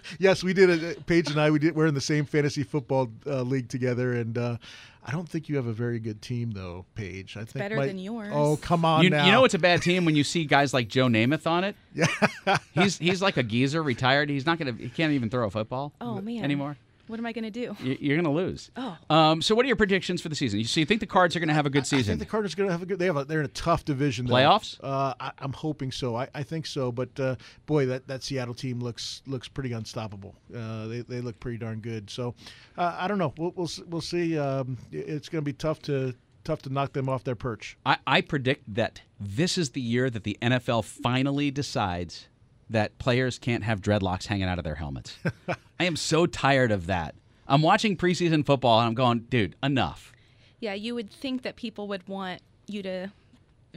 Yes, 0.19 0.43
we 0.43 0.53
did 0.53 0.69
it. 0.69 1.05
Paige 1.05 1.29
and 1.31 1.39
I, 1.39 1.49
we 1.51 1.59
did. 1.59 1.75
We're 1.75 1.87
in 1.87 1.93
the 1.95 2.01
same 2.01 2.25
fantasy 2.25 2.63
football 2.63 3.09
uh, 3.25 3.41
league 3.41 3.69
together, 3.69 4.13
and 4.13 4.37
uh, 4.37 4.57
I 5.03 5.11
don't 5.11 5.27
think 5.27 5.49
you 5.49 5.55
have 5.55 5.67
a 5.67 5.73
very 5.73 5.99
good 5.99 6.21
team, 6.21 6.51
though, 6.51 6.85
Paige. 6.95 7.37
I 7.37 7.41
think 7.41 7.53
better 7.55 7.75
my- 7.77 7.87
than 7.87 7.97
yours. 7.99 8.31
Oh, 8.33 8.57
come 8.57 8.85
on 8.85 9.03
You, 9.03 9.09
now. 9.09 9.25
you 9.25 9.31
know 9.31 9.43
it's 9.45 9.53
a 9.55 9.59
bad 9.59 9.81
team 9.81 10.05
when 10.05 10.15
you 10.15 10.23
see 10.23 10.45
guys 10.45 10.73
like 10.73 10.87
Joe 10.87 11.07
Namath 11.07 11.47
on 11.47 11.63
it. 11.63 11.75
Yeah, 11.93 12.57
he's 12.73 12.97
he's 12.97 13.21
like 13.21 13.37
a 13.37 13.43
geezer, 13.43 13.81
retired. 13.81 14.29
He's 14.29 14.45
not 14.45 14.59
gonna. 14.59 14.73
He 14.73 14.89
can't 14.89 15.13
even 15.13 15.29
throw 15.29 15.47
a 15.47 15.49
football. 15.49 15.93
Oh, 16.01 16.19
man. 16.21 16.43
anymore. 16.43 16.77
What 17.07 17.19
am 17.19 17.25
I 17.25 17.31
going 17.33 17.43
to 17.43 17.51
do? 17.51 17.75
You- 17.81 17.97
You're 17.99 18.17
gonna 18.17 18.31
lose. 18.33 18.71
Oh. 18.75 18.97
Um. 19.09 19.41
So, 19.41 19.53
what 19.55 19.63
are 19.65 19.67
your 19.67 19.75
predictions 19.75 20.21
for 20.21 20.29
the 20.29 20.35
season? 20.35 20.59
You 20.59 20.65
so 20.65 20.79
you 20.79 20.85
think 20.85 20.99
the 21.01 21.05
Cards 21.07 21.35
are 21.35 21.39
gonna 21.39 21.53
have 21.53 21.65
a 21.65 21.69
good 21.69 21.83
I 21.83 21.85
season? 21.85 22.13
think 22.17 22.19
the 22.19 22.25
Cardinals 22.31 22.55
going 22.55 22.67
to 22.67 22.71
have 22.73 22.81
a 22.81 22.85
good. 22.85 22.99
They 22.99 23.05
have 23.05 23.17
a, 23.17 23.25
they're 23.25 23.39
in 23.39 23.45
a 23.45 23.49
tough 23.49 23.85
division. 23.85 24.27
Playoffs? 24.27 24.79
Uh, 24.83 25.13
I, 25.19 25.31
I'm 25.39 25.53
hoping 25.53 25.91
so. 25.91 26.15
I, 26.15 26.27
I 26.33 26.43
think 26.43 26.65
so. 26.65 26.91
But 26.91 27.19
uh, 27.19 27.35
boy, 27.65 27.85
that, 27.87 28.07
that 28.07 28.23
Seattle 28.23 28.53
team 28.53 28.79
looks 28.79 29.21
looks 29.27 29.47
pretty 29.47 29.73
unstoppable. 29.73 30.35
Uh, 30.55 30.87
they, 30.87 31.01
they 31.01 31.21
look 31.21 31.39
pretty 31.39 31.57
darn 31.57 31.79
good. 31.79 32.09
So 32.09 32.33
uh, 32.77 32.95
I 32.99 33.07
don't 33.07 33.17
know. 33.17 33.33
We'll 33.37 33.53
we'll, 33.55 33.69
we'll 33.87 34.01
see. 34.01 34.37
Um, 34.37 34.77
it's 34.91 35.29
going 35.29 35.41
to 35.43 35.45
be 35.45 35.53
tough 35.53 35.81
to 35.83 36.13
tough 36.43 36.61
to 36.61 36.69
knock 36.71 36.93
them 36.93 37.09
off 37.09 37.23
their 37.23 37.35
perch. 37.35 37.77
I, 37.85 37.97
I 38.05 38.21
predict 38.21 38.73
that 38.75 39.01
this 39.19 39.57
is 39.57 39.71
the 39.71 39.81
year 39.81 40.09
that 40.11 40.23
the 40.23 40.37
NFL 40.41 40.83
finally 40.85 41.49
decides 41.51 42.27
that 42.69 42.97
players 42.97 43.37
can't 43.39 43.63
have 43.63 43.81
dreadlocks 43.81 44.25
hanging 44.25 44.45
out 44.47 44.57
of 44.57 44.63
their 44.63 44.75
helmets. 44.75 45.17
I 45.79 45.85
am 45.85 45.95
so 45.95 46.25
tired 46.25 46.71
of 46.71 46.87
that. 46.87 47.15
I'm 47.47 47.61
watching 47.61 47.95
preseason 47.95 48.45
football 48.45 48.79
and 48.79 48.87
I'm 48.87 48.95
going, 48.95 49.19
dude, 49.29 49.55
enough. 49.61 50.11
Yeah, 50.59 50.73
you 50.73 50.95
would 50.95 51.11
think 51.11 51.43
that 51.43 51.55
people 51.57 51.87
would 51.89 52.07
want 52.07 52.41
you 52.67 52.81
to 52.83 53.11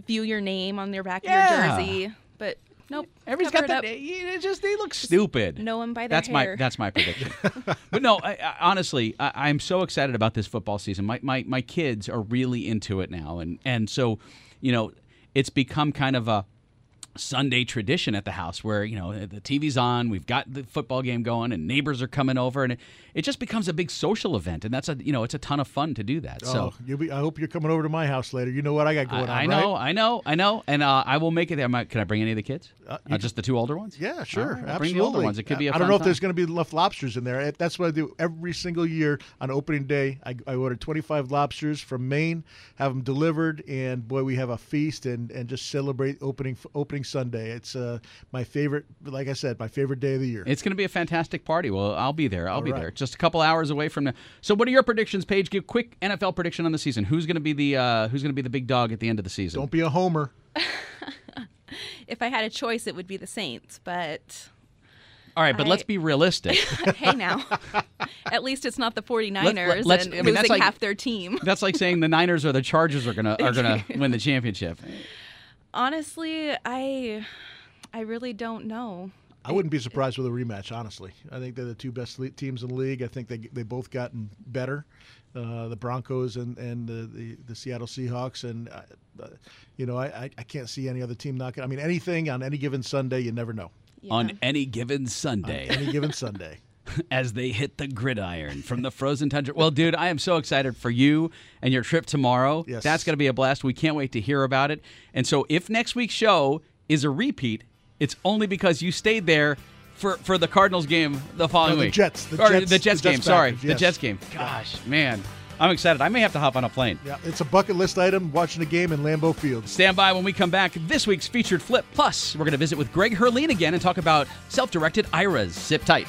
view 0.06 0.22
your 0.22 0.40
name 0.40 0.78
on 0.78 0.90
their 0.90 1.02
back 1.02 1.22
Yeah. 1.24 1.44
of 1.76 1.78
your 1.78 1.86
jersey, 2.06 2.14
but 2.38 2.56
nope. 2.88 3.06
Everybody's 3.26 3.52
got 3.60 3.66
that. 3.68 3.84
It 3.84 4.40
just 4.40 4.62
they 4.62 4.74
look 4.76 4.94
stupid. 4.94 5.58
know 5.58 5.82
'em 5.82 5.92
by 5.92 6.02
their 6.02 6.16
that's 6.16 6.28
my 6.30 6.54
that's 6.56 6.78
my 6.78 6.90
prediction. 6.90 7.30
but 7.90 8.00
no, 8.00 8.18
I, 8.22 8.30
I, 8.36 8.54
honestly, 8.60 9.14
I, 9.20 9.32
I'm 9.34 9.60
so 9.60 9.82
excited 9.82 10.14
about 10.14 10.32
this 10.32 10.46
football 10.46 10.78
season. 10.78 11.04
My, 11.04 11.18
my 11.22 11.44
my 11.46 11.60
kids 11.60 12.08
are 12.08 12.22
really 12.22 12.66
into 12.66 13.00
it 13.02 13.10
now, 13.10 13.40
and 13.40 13.58
and 13.66 13.90
so, 13.90 14.18
you 14.62 14.72
know, 14.72 14.92
it's 15.34 15.50
become 15.50 15.92
kind 15.92 16.16
of 16.16 16.26
a 16.28 16.46
Sunday 17.16 17.64
tradition 17.64 18.14
at 18.14 18.24
the 18.24 18.32
house 18.32 18.62
where 18.62 18.84
you 18.84 18.96
know 18.96 19.12
the 19.26 19.40
TV's 19.40 19.76
on, 19.76 20.08
we've 20.08 20.26
got 20.26 20.52
the 20.52 20.62
football 20.62 21.02
game 21.02 21.22
going, 21.22 21.52
and 21.52 21.66
neighbors 21.66 22.00
are 22.00 22.06
coming 22.08 22.38
over, 22.38 22.62
and 22.62 22.74
it, 22.74 22.80
it 23.14 23.22
just 23.22 23.38
becomes 23.40 23.66
a 23.66 23.72
big 23.72 23.90
social 23.90 24.36
event, 24.36 24.64
and 24.64 24.72
that's 24.72 24.88
a 24.88 24.96
you 25.00 25.12
know 25.12 25.24
it's 25.24 25.34
a 25.34 25.38
ton 25.38 25.58
of 25.58 25.66
fun 25.66 25.94
to 25.94 26.04
do 26.04 26.20
that. 26.20 26.44
So 26.44 26.72
oh, 26.72 26.74
you'll 26.86 26.98
be, 26.98 27.10
I 27.10 27.18
hope 27.18 27.38
you're 27.38 27.48
coming 27.48 27.70
over 27.70 27.82
to 27.82 27.88
my 27.88 28.06
house 28.06 28.32
later. 28.32 28.50
You 28.50 28.62
know 28.62 28.72
what 28.72 28.86
I 28.86 28.94
got 28.94 29.08
going 29.08 29.22
on. 29.24 29.30
I, 29.30 29.42
I 29.42 29.46
know, 29.46 29.72
right? 29.74 29.80
I 29.88 29.92
know, 29.92 30.22
I 30.26 30.34
know, 30.36 30.62
and 30.68 30.82
uh, 30.82 31.02
I 31.06 31.16
will 31.16 31.30
make 31.32 31.50
it 31.50 31.56
there. 31.56 31.68
I- 31.74 31.84
Can 31.84 32.00
I 32.00 32.04
bring 32.04 32.22
any 32.22 32.30
of 32.32 32.36
the 32.36 32.42
kids? 32.42 32.72
Uh, 32.86 32.98
Uh, 33.10 33.18
just 33.18 33.34
the 33.36 33.42
two 33.42 33.58
older 33.58 33.76
ones? 33.76 33.98
Yeah, 33.98 34.22
sure, 34.24 34.44
right, 34.44 34.52
absolutely. 34.58 34.78
Bring 34.78 34.94
the 34.94 35.00
older 35.00 35.20
ones. 35.22 35.38
It 35.38 35.42
could 35.44 35.58
be 35.58 35.66
a 35.68 35.74
I 35.74 35.78
don't 35.78 35.88
know 35.88 35.94
if 35.94 36.00
time. 36.00 36.04
there's 36.06 36.20
going 36.20 36.30
to 36.34 36.34
be 36.34 36.46
left 36.46 36.72
lobsters 36.72 37.16
in 37.16 37.24
there. 37.24 37.50
That's 37.52 37.78
what 37.78 37.88
I 37.88 37.90
do 37.90 38.14
every 38.18 38.52
single 38.54 38.86
year 38.86 39.18
on 39.40 39.50
opening 39.50 39.84
day. 39.86 40.18
I, 40.24 40.36
I 40.46 40.54
order 40.54 40.76
25 40.76 41.30
lobsters 41.30 41.80
from 41.80 42.08
Maine, 42.08 42.44
have 42.76 42.92
them 42.92 43.02
delivered, 43.02 43.64
and 43.68 44.06
boy, 44.06 44.22
we 44.22 44.36
have 44.36 44.50
a 44.50 44.58
feast 44.58 45.04
and, 45.06 45.30
and 45.32 45.48
just 45.48 45.68
celebrate 45.70 46.18
opening 46.22 46.56
opening 46.74 46.97
Sunday. 47.04 47.50
It's 47.50 47.76
uh, 47.76 47.98
my 48.32 48.44
favorite. 48.44 48.84
Like 49.04 49.28
I 49.28 49.32
said, 49.32 49.58
my 49.58 49.68
favorite 49.68 50.00
day 50.00 50.14
of 50.14 50.20
the 50.20 50.28
year. 50.28 50.44
It's 50.46 50.62
going 50.62 50.72
to 50.72 50.76
be 50.76 50.84
a 50.84 50.88
fantastic 50.88 51.44
party. 51.44 51.70
Well, 51.70 51.94
I'll 51.94 52.12
be 52.12 52.28
there. 52.28 52.48
I'll 52.48 52.60
be 52.60 52.72
right. 52.72 52.80
there. 52.80 52.90
Just 52.90 53.14
a 53.14 53.18
couple 53.18 53.40
hours 53.40 53.70
away 53.70 53.88
from 53.88 54.04
now. 54.04 54.12
So, 54.40 54.54
what 54.54 54.68
are 54.68 54.70
your 54.70 54.82
predictions, 54.82 55.24
Paige? 55.24 55.50
Give 55.50 55.66
quick 55.66 55.98
NFL 56.00 56.34
prediction 56.34 56.66
on 56.66 56.72
the 56.72 56.78
season. 56.78 57.04
Who's 57.04 57.26
going 57.26 57.36
to 57.36 57.40
be 57.40 57.52
the 57.52 57.76
uh, 57.76 58.08
Who's 58.08 58.22
going 58.22 58.30
to 58.30 58.36
be 58.36 58.42
the 58.42 58.50
big 58.50 58.66
dog 58.66 58.92
at 58.92 59.00
the 59.00 59.08
end 59.08 59.18
of 59.18 59.24
the 59.24 59.30
season? 59.30 59.60
don't 59.60 59.70
be 59.70 59.80
a 59.80 59.88
homer. 59.90 60.30
If 62.06 62.22
I 62.22 62.28
had 62.28 62.44
a 62.44 62.50
choice, 62.50 62.86
it 62.86 62.96
would 62.96 63.06
be 63.06 63.16
the 63.16 63.26
Saints, 63.26 63.80
but 63.84 64.48
All 65.36 65.42
right, 65.42 65.56
but 65.56 65.66
I- 65.66 65.70
let's 65.70 65.82
be 65.82 65.98
realistic. 65.98 66.56
hey 66.96 67.12
now. 67.14 67.44
At 68.32 68.42
least 68.42 68.64
it's 68.64 68.78
not 68.78 68.94
the 68.94 69.02
49ers 69.02 69.84
let's- 69.84 70.06
and 70.06 70.14
I 70.14 70.22
mean, 70.22 70.34
losing 70.34 70.50
like- 70.50 70.62
half 70.62 70.78
their 70.78 70.94
team. 70.94 71.38
That's 71.42 71.62
like 71.62 71.76
saying 71.76 72.00
the 72.00 72.08
Niners 72.08 72.44
or 72.44 72.52
the 72.52 72.62
Chargers 72.62 73.06
are 73.06 73.14
gonna 73.14 73.36
are 73.40 73.52
gonna 73.52 73.84
win 73.94 74.10
the 74.10 74.18
championship. 74.18 74.80
Honestly, 75.74 76.52
I 76.64 77.26
I 77.92 78.00
really 78.00 78.32
don't 78.32 78.66
know. 78.66 79.10
I 79.44 79.52
wouldn't 79.52 79.70
be 79.70 79.78
surprised 79.78 80.18
with 80.18 80.26
a 80.26 80.30
rematch. 80.30 80.76
Honestly, 80.76 81.12
I 81.30 81.38
think 81.38 81.54
they're 81.54 81.64
the 81.64 81.74
two 81.74 81.92
best 81.92 82.18
le- 82.18 82.30
teams 82.30 82.62
in 82.62 82.68
the 82.68 82.74
league. 82.74 83.02
I 83.02 83.06
think 83.06 83.28
they 83.28 83.38
they 83.38 83.62
both 83.62 83.90
gotten 83.90 84.30
better. 84.46 84.84
Uh, 85.34 85.68
the 85.68 85.76
Broncos 85.76 86.36
and 86.36 86.56
and 86.58 86.88
the, 86.88 87.06
the, 87.06 87.36
the 87.46 87.54
Seattle 87.54 87.86
Seahawks, 87.86 88.48
and 88.48 88.68
uh, 88.70 88.82
uh, 89.22 89.28
you 89.76 89.86
know 89.86 89.96
I, 89.96 90.06
I 90.06 90.30
I 90.38 90.42
can't 90.42 90.68
see 90.68 90.88
any 90.88 91.02
other 91.02 91.14
team 91.14 91.36
knocking. 91.36 91.62
I 91.62 91.66
mean 91.66 91.78
anything 91.78 92.28
on 92.30 92.42
any 92.42 92.58
given 92.58 92.82
Sunday, 92.82 93.20
you 93.20 93.32
never 93.32 93.52
know. 93.52 93.70
Yeah. 94.00 94.14
On 94.14 94.38
any 94.42 94.64
given 94.64 95.06
Sunday, 95.06 95.66
Any 95.68 95.90
given 95.90 96.12
Sunday. 96.12 96.58
as 97.10 97.32
they 97.34 97.50
hit 97.50 97.78
the 97.78 97.86
gridiron 97.86 98.62
from 98.62 98.82
the 98.82 98.90
frozen 98.90 99.28
tundra. 99.30 99.54
Well, 99.54 99.70
dude, 99.70 99.94
I 99.94 100.08
am 100.08 100.18
so 100.18 100.36
excited 100.36 100.76
for 100.76 100.90
you 100.90 101.30
and 101.62 101.72
your 101.72 101.82
trip 101.82 102.06
tomorrow. 102.06 102.64
Yes. 102.68 102.82
That's 102.82 103.04
going 103.04 103.14
to 103.14 103.18
be 103.18 103.26
a 103.26 103.32
blast. 103.32 103.64
We 103.64 103.74
can't 103.74 103.96
wait 103.96 104.12
to 104.12 104.20
hear 104.20 104.44
about 104.44 104.70
it. 104.70 104.82
And 105.14 105.26
so, 105.26 105.46
if 105.48 105.68
next 105.70 105.94
week's 105.94 106.14
show 106.14 106.62
is 106.88 107.04
a 107.04 107.10
repeat, 107.10 107.64
it's 108.00 108.16
only 108.24 108.46
because 108.46 108.80
you 108.82 108.92
stayed 108.92 109.26
there 109.26 109.56
for, 109.94 110.16
for 110.18 110.38
the 110.38 110.46
Cardinals 110.48 110.86
game 110.86 111.20
the 111.36 111.48
following 111.48 111.72
No, 111.74 111.80
the 111.80 111.86
week. 111.86 111.94
Jets, 111.94 112.26
the 112.26 112.42
or 112.42 112.48
Jets- 112.50 112.70
the 112.70 112.78
Jets 112.78 113.00
the 113.00 113.08
game. 113.08 113.16
Jets 113.16 113.26
sorry, 113.26 113.52
Packers, 113.52 113.68
the. 113.68 113.74
Jets 113.74 113.98
game. 113.98 114.18
Gosh, 114.32 114.86
man, 114.86 115.20
I'm 115.58 115.70
excited. 115.72 116.00
I 116.00 116.08
may 116.08 116.20
have 116.20 116.32
to 116.34 116.38
hop 116.38 116.54
on 116.54 116.62
a 116.62 116.68
plane. 116.68 117.00
Yeah, 117.04 117.18
it's 117.24 117.40
a 117.40 117.44
bucket 117.44 117.74
list 117.74 117.98
item. 117.98 118.30
Watching 118.30 118.62
a 118.62 118.66
game 118.66 118.92
in 118.92 119.00
Lambeau 119.00 119.34
Field. 119.34 119.68
Stand 119.68 119.96
by 119.96 120.12
when 120.12 120.22
we 120.22 120.32
come 120.32 120.50
back. 120.50 120.72
This 120.86 121.04
week's 121.08 121.26
featured 121.26 121.60
flip. 121.60 121.84
Plus, 121.94 122.36
we're 122.36 122.44
going 122.44 122.52
to 122.52 122.58
visit 122.58 122.78
with 122.78 122.92
Greg 122.92 123.16
Herlean 123.16 123.50
again 123.50 123.74
and 123.74 123.82
talk 123.82 123.98
about 123.98 124.28
self-directed 124.50 125.06
IRAs. 125.12 125.56
Sip 125.56 125.84
tight. 125.84 126.08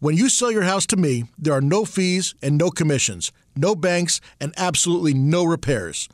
When 0.00 0.16
you 0.16 0.30
sell 0.30 0.50
your 0.50 0.62
house 0.62 0.86
to 0.86 0.96
me, 0.96 1.24
there 1.38 1.52
are 1.52 1.60
no 1.60 1.84
fees 1.84 2.34
and 2.40 2.56
no 2.56 2.70
commissions, 2.70 3.32
no 3.54 3.74
banks, 3.74 4.18
and 4.40 4.54
absolutely 4.56 5.12
no 5.12 5.44
repairs. 5.44 6.08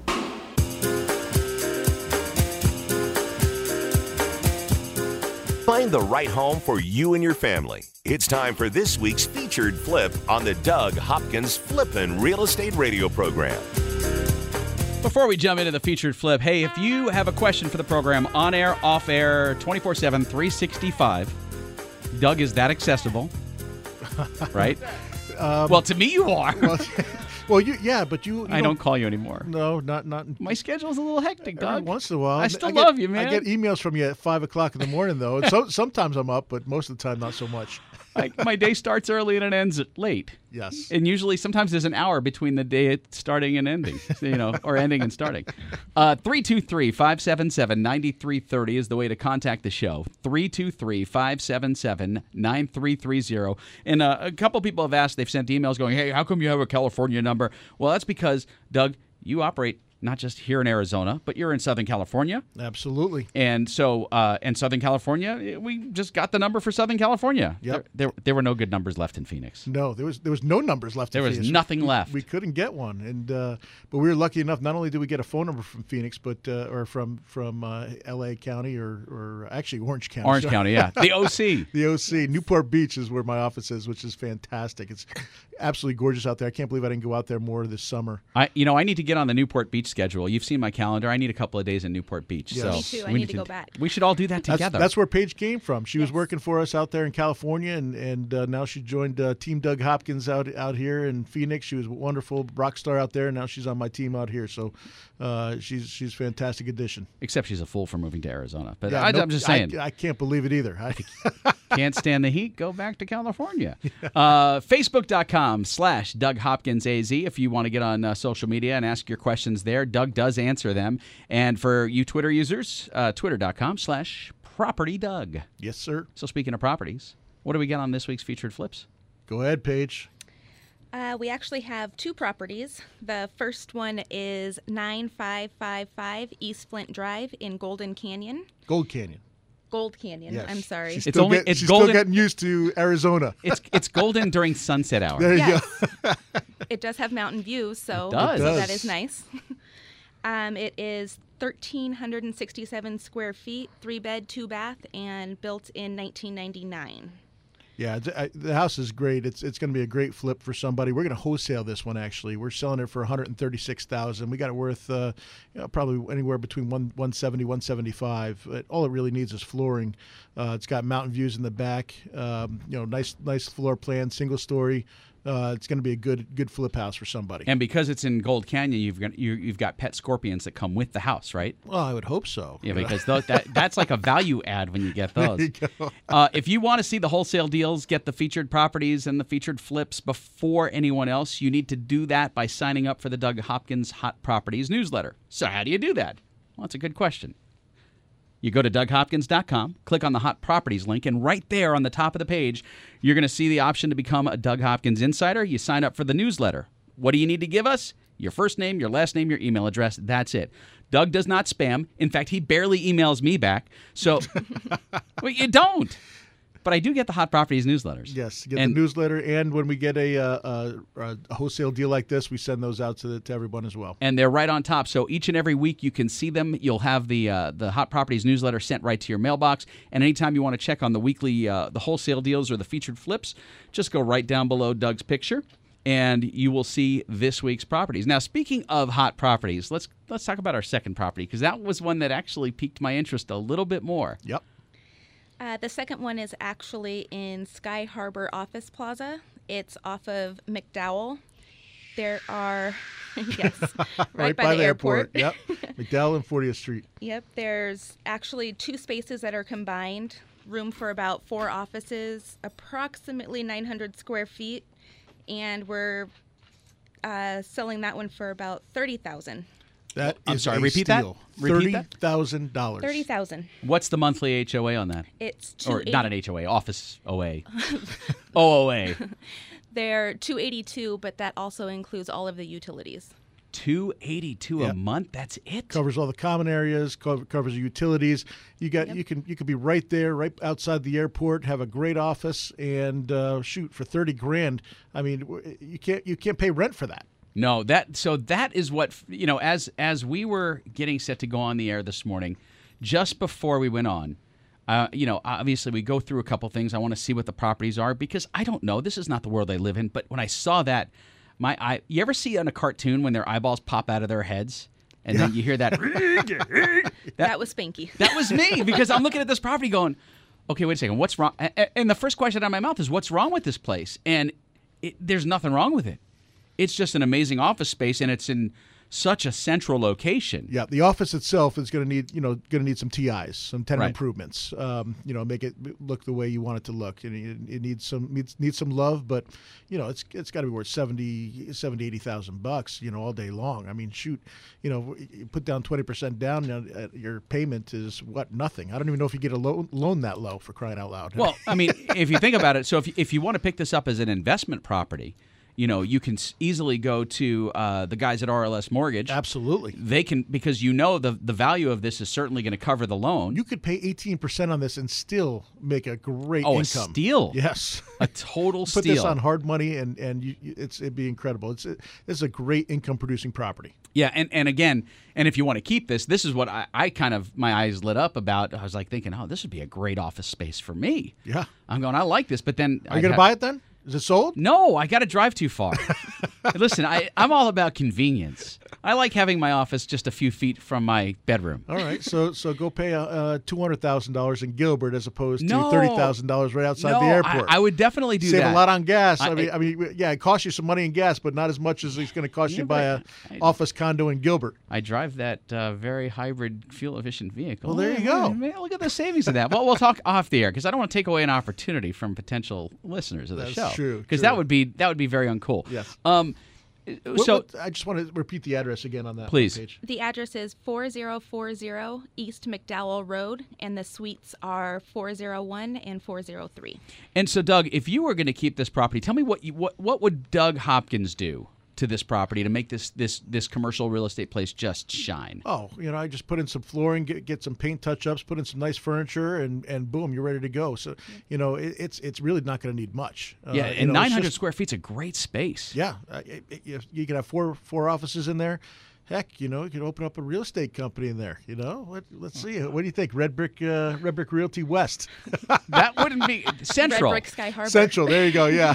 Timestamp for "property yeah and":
373.31-374.29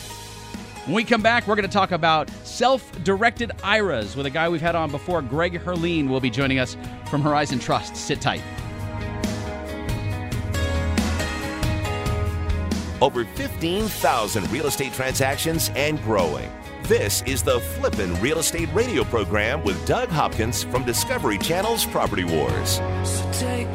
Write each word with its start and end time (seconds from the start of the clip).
When 0.86 0.94
we 0.94 1.04
come 1.04 1.20
back, 1.20 1.46
we're 1.46 1.54
going 1.54 1.68
to 1.68 1.72
talk 1.72 1.92
about 1.92 2.30
self 2.44 2.90
directed 3.04 3.52
IRAs 3.62 4.16
with 4.16 4.24
a 4.24 4.30
guy 4.30 4.48
we've 4.48 4.60
had 4.60 4.74
on 4.74 4.90
before. 4.90 5.20
Greg 5.20 5.60
Herlean 5.60 6.08
will 6.08 6.20
be 6.20 6.30
joining 6.30 6.58
us 6.58 6.78
from 7.10 7.20
Horizon 7.20 7.58
Trust. 7.58 7.94
Sit 7.94 8.22
tight. 8.22 8.42
Over 13.00 13.24
15,000 13.24 14.50
real 14.50 14.66
estate 14.66 14.92
transactions 14.92 15.70
and 15.76 16.02
growing. 16.02 16.50
This 16.84 17.22
is 17.26 17.42
the 17.42 17.60
Flippin' 17.60 18.18
Real 18.22 18.38
Estate 18.38 18.68
Radio 18.72 19.04
program 19.04 19.62
with 19.62 19.84
Doug 19.86 20.08
Hopkins 20.08 20.64
from 20.64 20.84
Discovery 20.84 21.36
Channel's 21.36 21.84
Property 21.84 22.24
Wars. 22.24 22.80
Take 23.38 23.68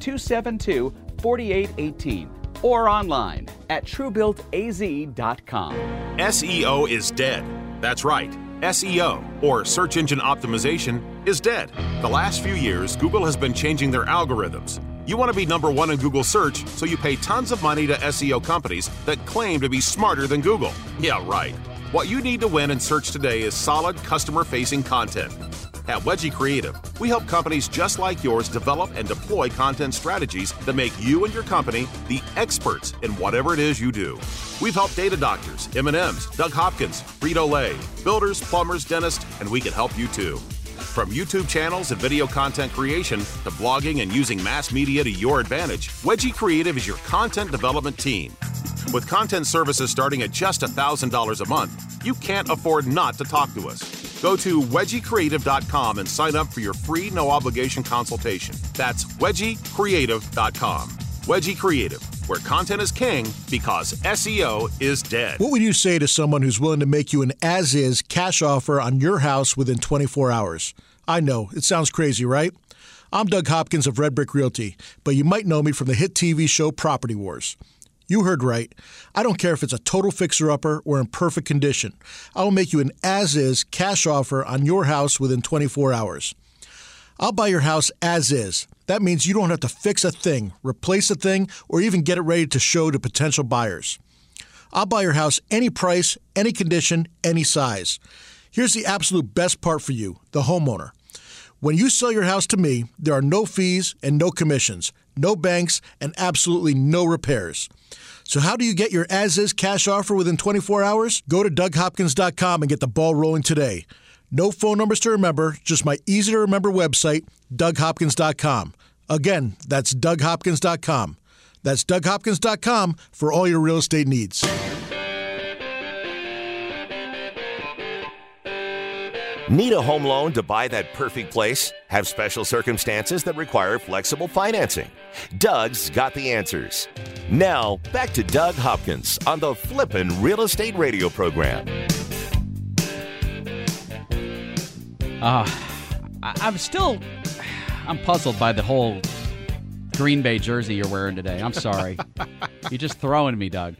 272 0.00 0.92
4818 1.20 2.30
or 2.62 2.88
online 2.88 3.46
at 3.70 3.84
truebuiltaz.com. 3.84 5.76
SEO 6.16 6.90
is 6.90 7.10
dead. 7.10 7.44
That's 7.80 8.04
right. 8.04 8.43
SEO, 8.64 9.42
or 9.42 9.64
search 9.64 9.96
engine 9.96 10.18
optimization, 10.18 11.02
is 11.26 11.40
dead. 11.40 11.70
The 12.00 12.08
last 12.08 12.42
few 12.42 12.54
years, 12.54 12.96
Google 12.96 13.24
has 13.24 13.36
been 13.36 13.54
changing 13.54 13.90
their 13.90 14.04
algorithms. 14.04 14.82
You 15.06 15.16
want 15.16 15.30
to 15.30 15.36
be 15.36 15.46
number 15.46 15.70
one 15.70 15.90
in 15.90 15.98
Google 15.98 16.24
search, 16.24 16.66
so 16.68 16.86
you 16.86 16.96
pay 16.96 17.16
tons 17.16 17.52
of 17.52 17.62
money 17.62 17.86
to 17.86 17.94
SEO 17.94 18.42
companies 18.42 18.90
that 19.04 19.24
claim 19.26 19.60
to 19.60 19.68
be 19.68 19.80
smarter 19.80 20.26
than 20.26 20.40
Google. 20.40 20.72
Yeah, 20.98 21.26
right. 21.28 21.54
What 21.92 22.08
you 22.08 22.20
need 22.20 22.40
to 22.40 22.48
win 22.48 22.70
in 22.70 22.80
search 22.80 23.10
today 23.10 23.42
is 23.42 23.54
solid 23.54 23.96
customer 23.98 24.44
facing 24.44 24.82
content. 24.82 25.32
At 25.86 25.98
Wedgie 25.98 26.32
Creative, 26.32 26.74
we 26.98 27.08
help 27.08 27.26
companies 27.26 27.68
just 27.68 27.98
like 27.98 28.24
yours 28.24 28.48
develop 28.48 28.90
and 28.96 29.06
deploy 29.06 29.50
content 29.50 29.92
strategies 29.92 30.52
that 30.64 30.72
make 30.72 30.92
you 30.98 31.26
and 31.26 31.34
your 31.34 31.42
company 31.42 31.86
the 32.08 32.22
experts 32.36 32.94
in 33.02 33.12
whatever 33.16 33.52
it 33.52 33.58
is 33.58 33.78
you 33.78 33.92
do. 33.92 34.18
We've 34.62 34.74
helped 34.74 34.96
data 34.96 35.16
doctors, 35.16 35.68
M&Ms, 35.76 36.28
Doug 36.36 36.52
Hopkins, 36.52 37.02
Frito-Lay, 37.02 37.76
builders, 38.02 38.40
plumbers, 38.40 38.86
dentists, 38.86 39.26
and 39.40 39.50
we 39.50 39.60
can 39.60 39.74
help 39.74 39.96
you 39.98 40.08
too. 40.08 40.38
From 40.38 41.10
YouTube 41.10 41.50
channels 41.50 41.90
and 41.90 42.00
video 42.00 42.26
content 42.26 42.72
creation 42.72 43.18
to 43.18 43.50
blogging 43.50 44.00
and 44.00 44.10
using 44.10 44.42
mass 44.42 44.72
media 44.72 45.04
to 45.04 45.10
your 45.10 45.38
advantage, 45.38 45.90
Wedgie 46.02 46.32
Creative 46.32 46.78
is 46.78 46.86
your 46.86 46.96
content 46.98 47.50
development 47.50 47.98
team. 47.98 48.32
With 48.94 49.06
content 49.06 49.46
services 49.46 49.90
starting 49.90 50.22
at 50.22 50.30
just 50.30 50.62
$1,000 50.62 51.40
a 51.40 51.48
month, 51.48 52.06
you 52.06 52.14
can't 52.14 52.48
afford 52.48 52.86
not 52.86 53.18
to 53.18 53.24
talk 53.24 53.52
to 53.52 53.68
us. 53.68 53.93
Go 54.24 54.36
to 54.36 54.62
wedgiecreative.com 54.62 55.98
and 55.98 56.08
sign 56.08 56.34
up 56.34 56.46
for 56.46 56.60
your 56.60 56.72
free 56.72 57.10
no 57.10 57.28
obligation 57.28 57.82
consultation. 57.82 58.56
That's 58.72 59.04
wedgiecreative.com. 59.04 60.88
Wedgie 61.28 61.58
Creative, 61.58 62.02
where 62.26 62.38
content 62.38 62.80
is 62.80 62.90
king 62.90 63.30
because 63.50 63.92
SEO 63.92 64.70
is 64.80 65.02
dead. 65.02 65.40
What 65.40 65.50
would 65.50 65.60
you 65.60 65.74
say 65.74 65.98
to 65.98 66.08
someone 66.08 66.40
who's 66.40 66.58
willing 66.58 66.80
to 66.80 66.86
make 66.86 67.12
you 67.12 67.20
an 67.20 67.32
as 67.42 67.74
is 67.74 68.00
cash 68.00 68.40
offer 68.40 68.80
on 68.80 68.98
your 68.98 69.18
house 69.18 69.58
within 69.58 69.76
24 69.76 70.30
hours? 70.30 70.72
I 71.06 71.20
know, 71.20 71.50
it 71.54 71.64
sounds 71.64 71.90
crazy, 71.90 72.24
right? 72.24 72.54
I'm 73.12 73.26
Doug 73.26 73.46
Hopkins 73.48 73.86
of 73.86 73.98
Red 73.98 74.14
Brick 74.14 74.32
Realty, 74.32 74.78
but 75.04 75.16
you 75.16 75.24
might 75.24 75.44
know 75.44 75.62
me 75.62 75.72
from 75.72 75.88
the 75.88 75.94
hit 75.94 76.14
TV 76.14 76.48
show 76.48 76.72
Property 76.72 77.14
Wars. 77.14 77.58
You 78.06 78.24
heard 78.24 78.42
right. 78.42 78.74
I 79.14 79.22
don't 79.22 79.38
care 79.38 79.54
if 79.54 79.62
it's 79.62 79.72
a 79.72 79.78
total 79.78 80.10
fixer 80.10 80.50
upper 80.50 80.82
or 80.84 81.00
in 81.00 81.06
perfect 81.06 81.46
condition. 81.46 81.94
I 82.36 82.44
will 82.44 82.50
make 82.50 82.72
you 82.72 82.80
an 82.80 82.92
as 83.02 83.34
is 83.34 83.64
cash 83.64 84.06
offer 84.06 84.44
on 84.44 84.66
your 84.66 84.84
house 84.84 85.18
within 85.18 85.40
24 85.40 85.92
hours. 85.92 86.34
I'll 87.18 87.32
buy 87.32 87.48
your 87.48 87.60
house 87.60 87.90
as 88.02 88.30
is. 88.30 88.66
That 88.86 89.00
means 89.00 89.24
you 89.24 89.32
don't 89.32 89.50
have 89.50 89.60
to 89.60 89.68
fix 89.68 90.04
a 90.04 90.10
thing, 90.10 90.52
replace 90.62 91.10
a 91.10 91.14
thing, 91.14 91.48
or 91.68 91.80
even 91.80 92.02
get 92.02 92.18
it 92.18 92.22
ready 92.22 92.46
to 92.48 92.58
show 92.58 92.90
to 92.90 92.98
potential 92.98 93.44
buyers. 93.44 93.98
I'll 94.72 94.86
buy 94.86 95.02
your 95.02 95.12
house 95.12 95.40
any 95.50 95.70
price, 95.70 96.18
any 96.36 96.52
condition, 96.52 97.06
any 97.22 97.44
size. 97.44 97.98
Here's 98.50 98.74
the 98.74 98.84
absolute 98.84 99.34
best 99.34 99.60
part 99.60 99.80
for 99.80 99.92
you, 99.92 100.18
the 100.32 100.42
homeowner. 100.42 100.90
When 101.60 101.76
you 101.78 101.88
sell 101.88 102.12
your 102.12 102.24
house 102.24 102.46
to 102.48 102.58
me, 102.58 102.84
there 102.98 103.14
are 103.14 103.22
no 103.22 103.46
fees 103.46 103.94
and 104.02 104.18
no 104.18 104.30
commissions, 104.30 104.92
no 105.16 105.36
banks, 105.36 105.80
and 106.00 106.14
absolutely 106.16 106.74
no 106.74 107.04
repairs. 107.04 107.68
So, 108.24 108.40
how 108.40 108.56
do 108.56 108.64
you 108.64 108.74
get 108.74 108.90
your 108.90 109.06
as 109.10 109.38
is 109.38 109.52
cash 109.52 109.86
offer 109.86 110.14
within 110.14 110.36
24 110.36 110.82
hours? 110.82 111.22
Go 111.28 111.42
to 111.42 111.50
DougHopkins.com 111.50 112.62
and 112.62 112.68
get 112.68 112.80
the 112.80 112.88
ball 112.88 113.14
rolling 113.14 113.42
today. 113.42 113.86
No 114.30 114.50
phone 114.50 114.78
numbers 114.78 115.00
to 115.00 115.10
remember, 115.10 115.58
just 115.62 115.84
my 115.84 115.98
easy 116.06 116.32
to 116.32 116.38
remember 116.38 116.70
website, 116.70 117.24
DougHopkins.com. 117.54 118.74
Again, 119.08 119.56
that's 119.68 119.94
DougHopkins.com. 119.94 121.16
That's 121.62 121.84
DougHopkins.com 121.84 122.96
for 123.12 123.32
all 123.32 123.46
your 123.46 123.60
real 123.60 123.78
estate 123.78 124.08
needs. 124.08 124.42
Need 129.50 129.74
a 129.74 129.82
home 129.82 130.04
loan 130.04 130.32
to 130.32 130.42
buy 130.42 130.68
that 130.68 130.94
perfect 130.94 131.30
place? 131.30 131.70
Have 131.88 132.08
special 132.08 132.46
circumstances 132.46 133.24
that 133.24 133.36
require 133.36 133.78
flexible 133.78 134.26
financing? 134.26 134.90
Doug's 135.36 135.90
got 135.90 136.14
the 136.14 136.32
answers. 136.32 136.88
Now, 137.30 137.76
back 137.92 138.14
to 138.14 138.22
Doug 138.22 138.54
Hopkins 138.54 139.18
on 139.26 139.40
the 139.40 139.54
Flippin' 139.54 140.22
Real 140.22 140.40
Estate 140.42 140.74
Radio 140.76 141.10
program. 141.10 141.66
Uh, 145.20 145.44
I- 146.22 146.34
I'm 146.40 146.56
still, 146.56 146.98
I'm 147.86 147.98
puzzled 147.98 148.38
by 148.38 148.52
the 148.52 148.62
whole 148.62 148.98
Green 149.96 150.22
Bay 150.22 150.38
jersey 150.38 150.74
you're 150.76 150.88
wearing 150.88 151.16
today. 151.16 151.42
I'm 151.42 151.52
sorry. 151.52 151.98
you're 152.70 152.78
just 152.78 152.98
throwing 152.98 153.36
me, 153.36 153.50
Doug. 153.50 153.74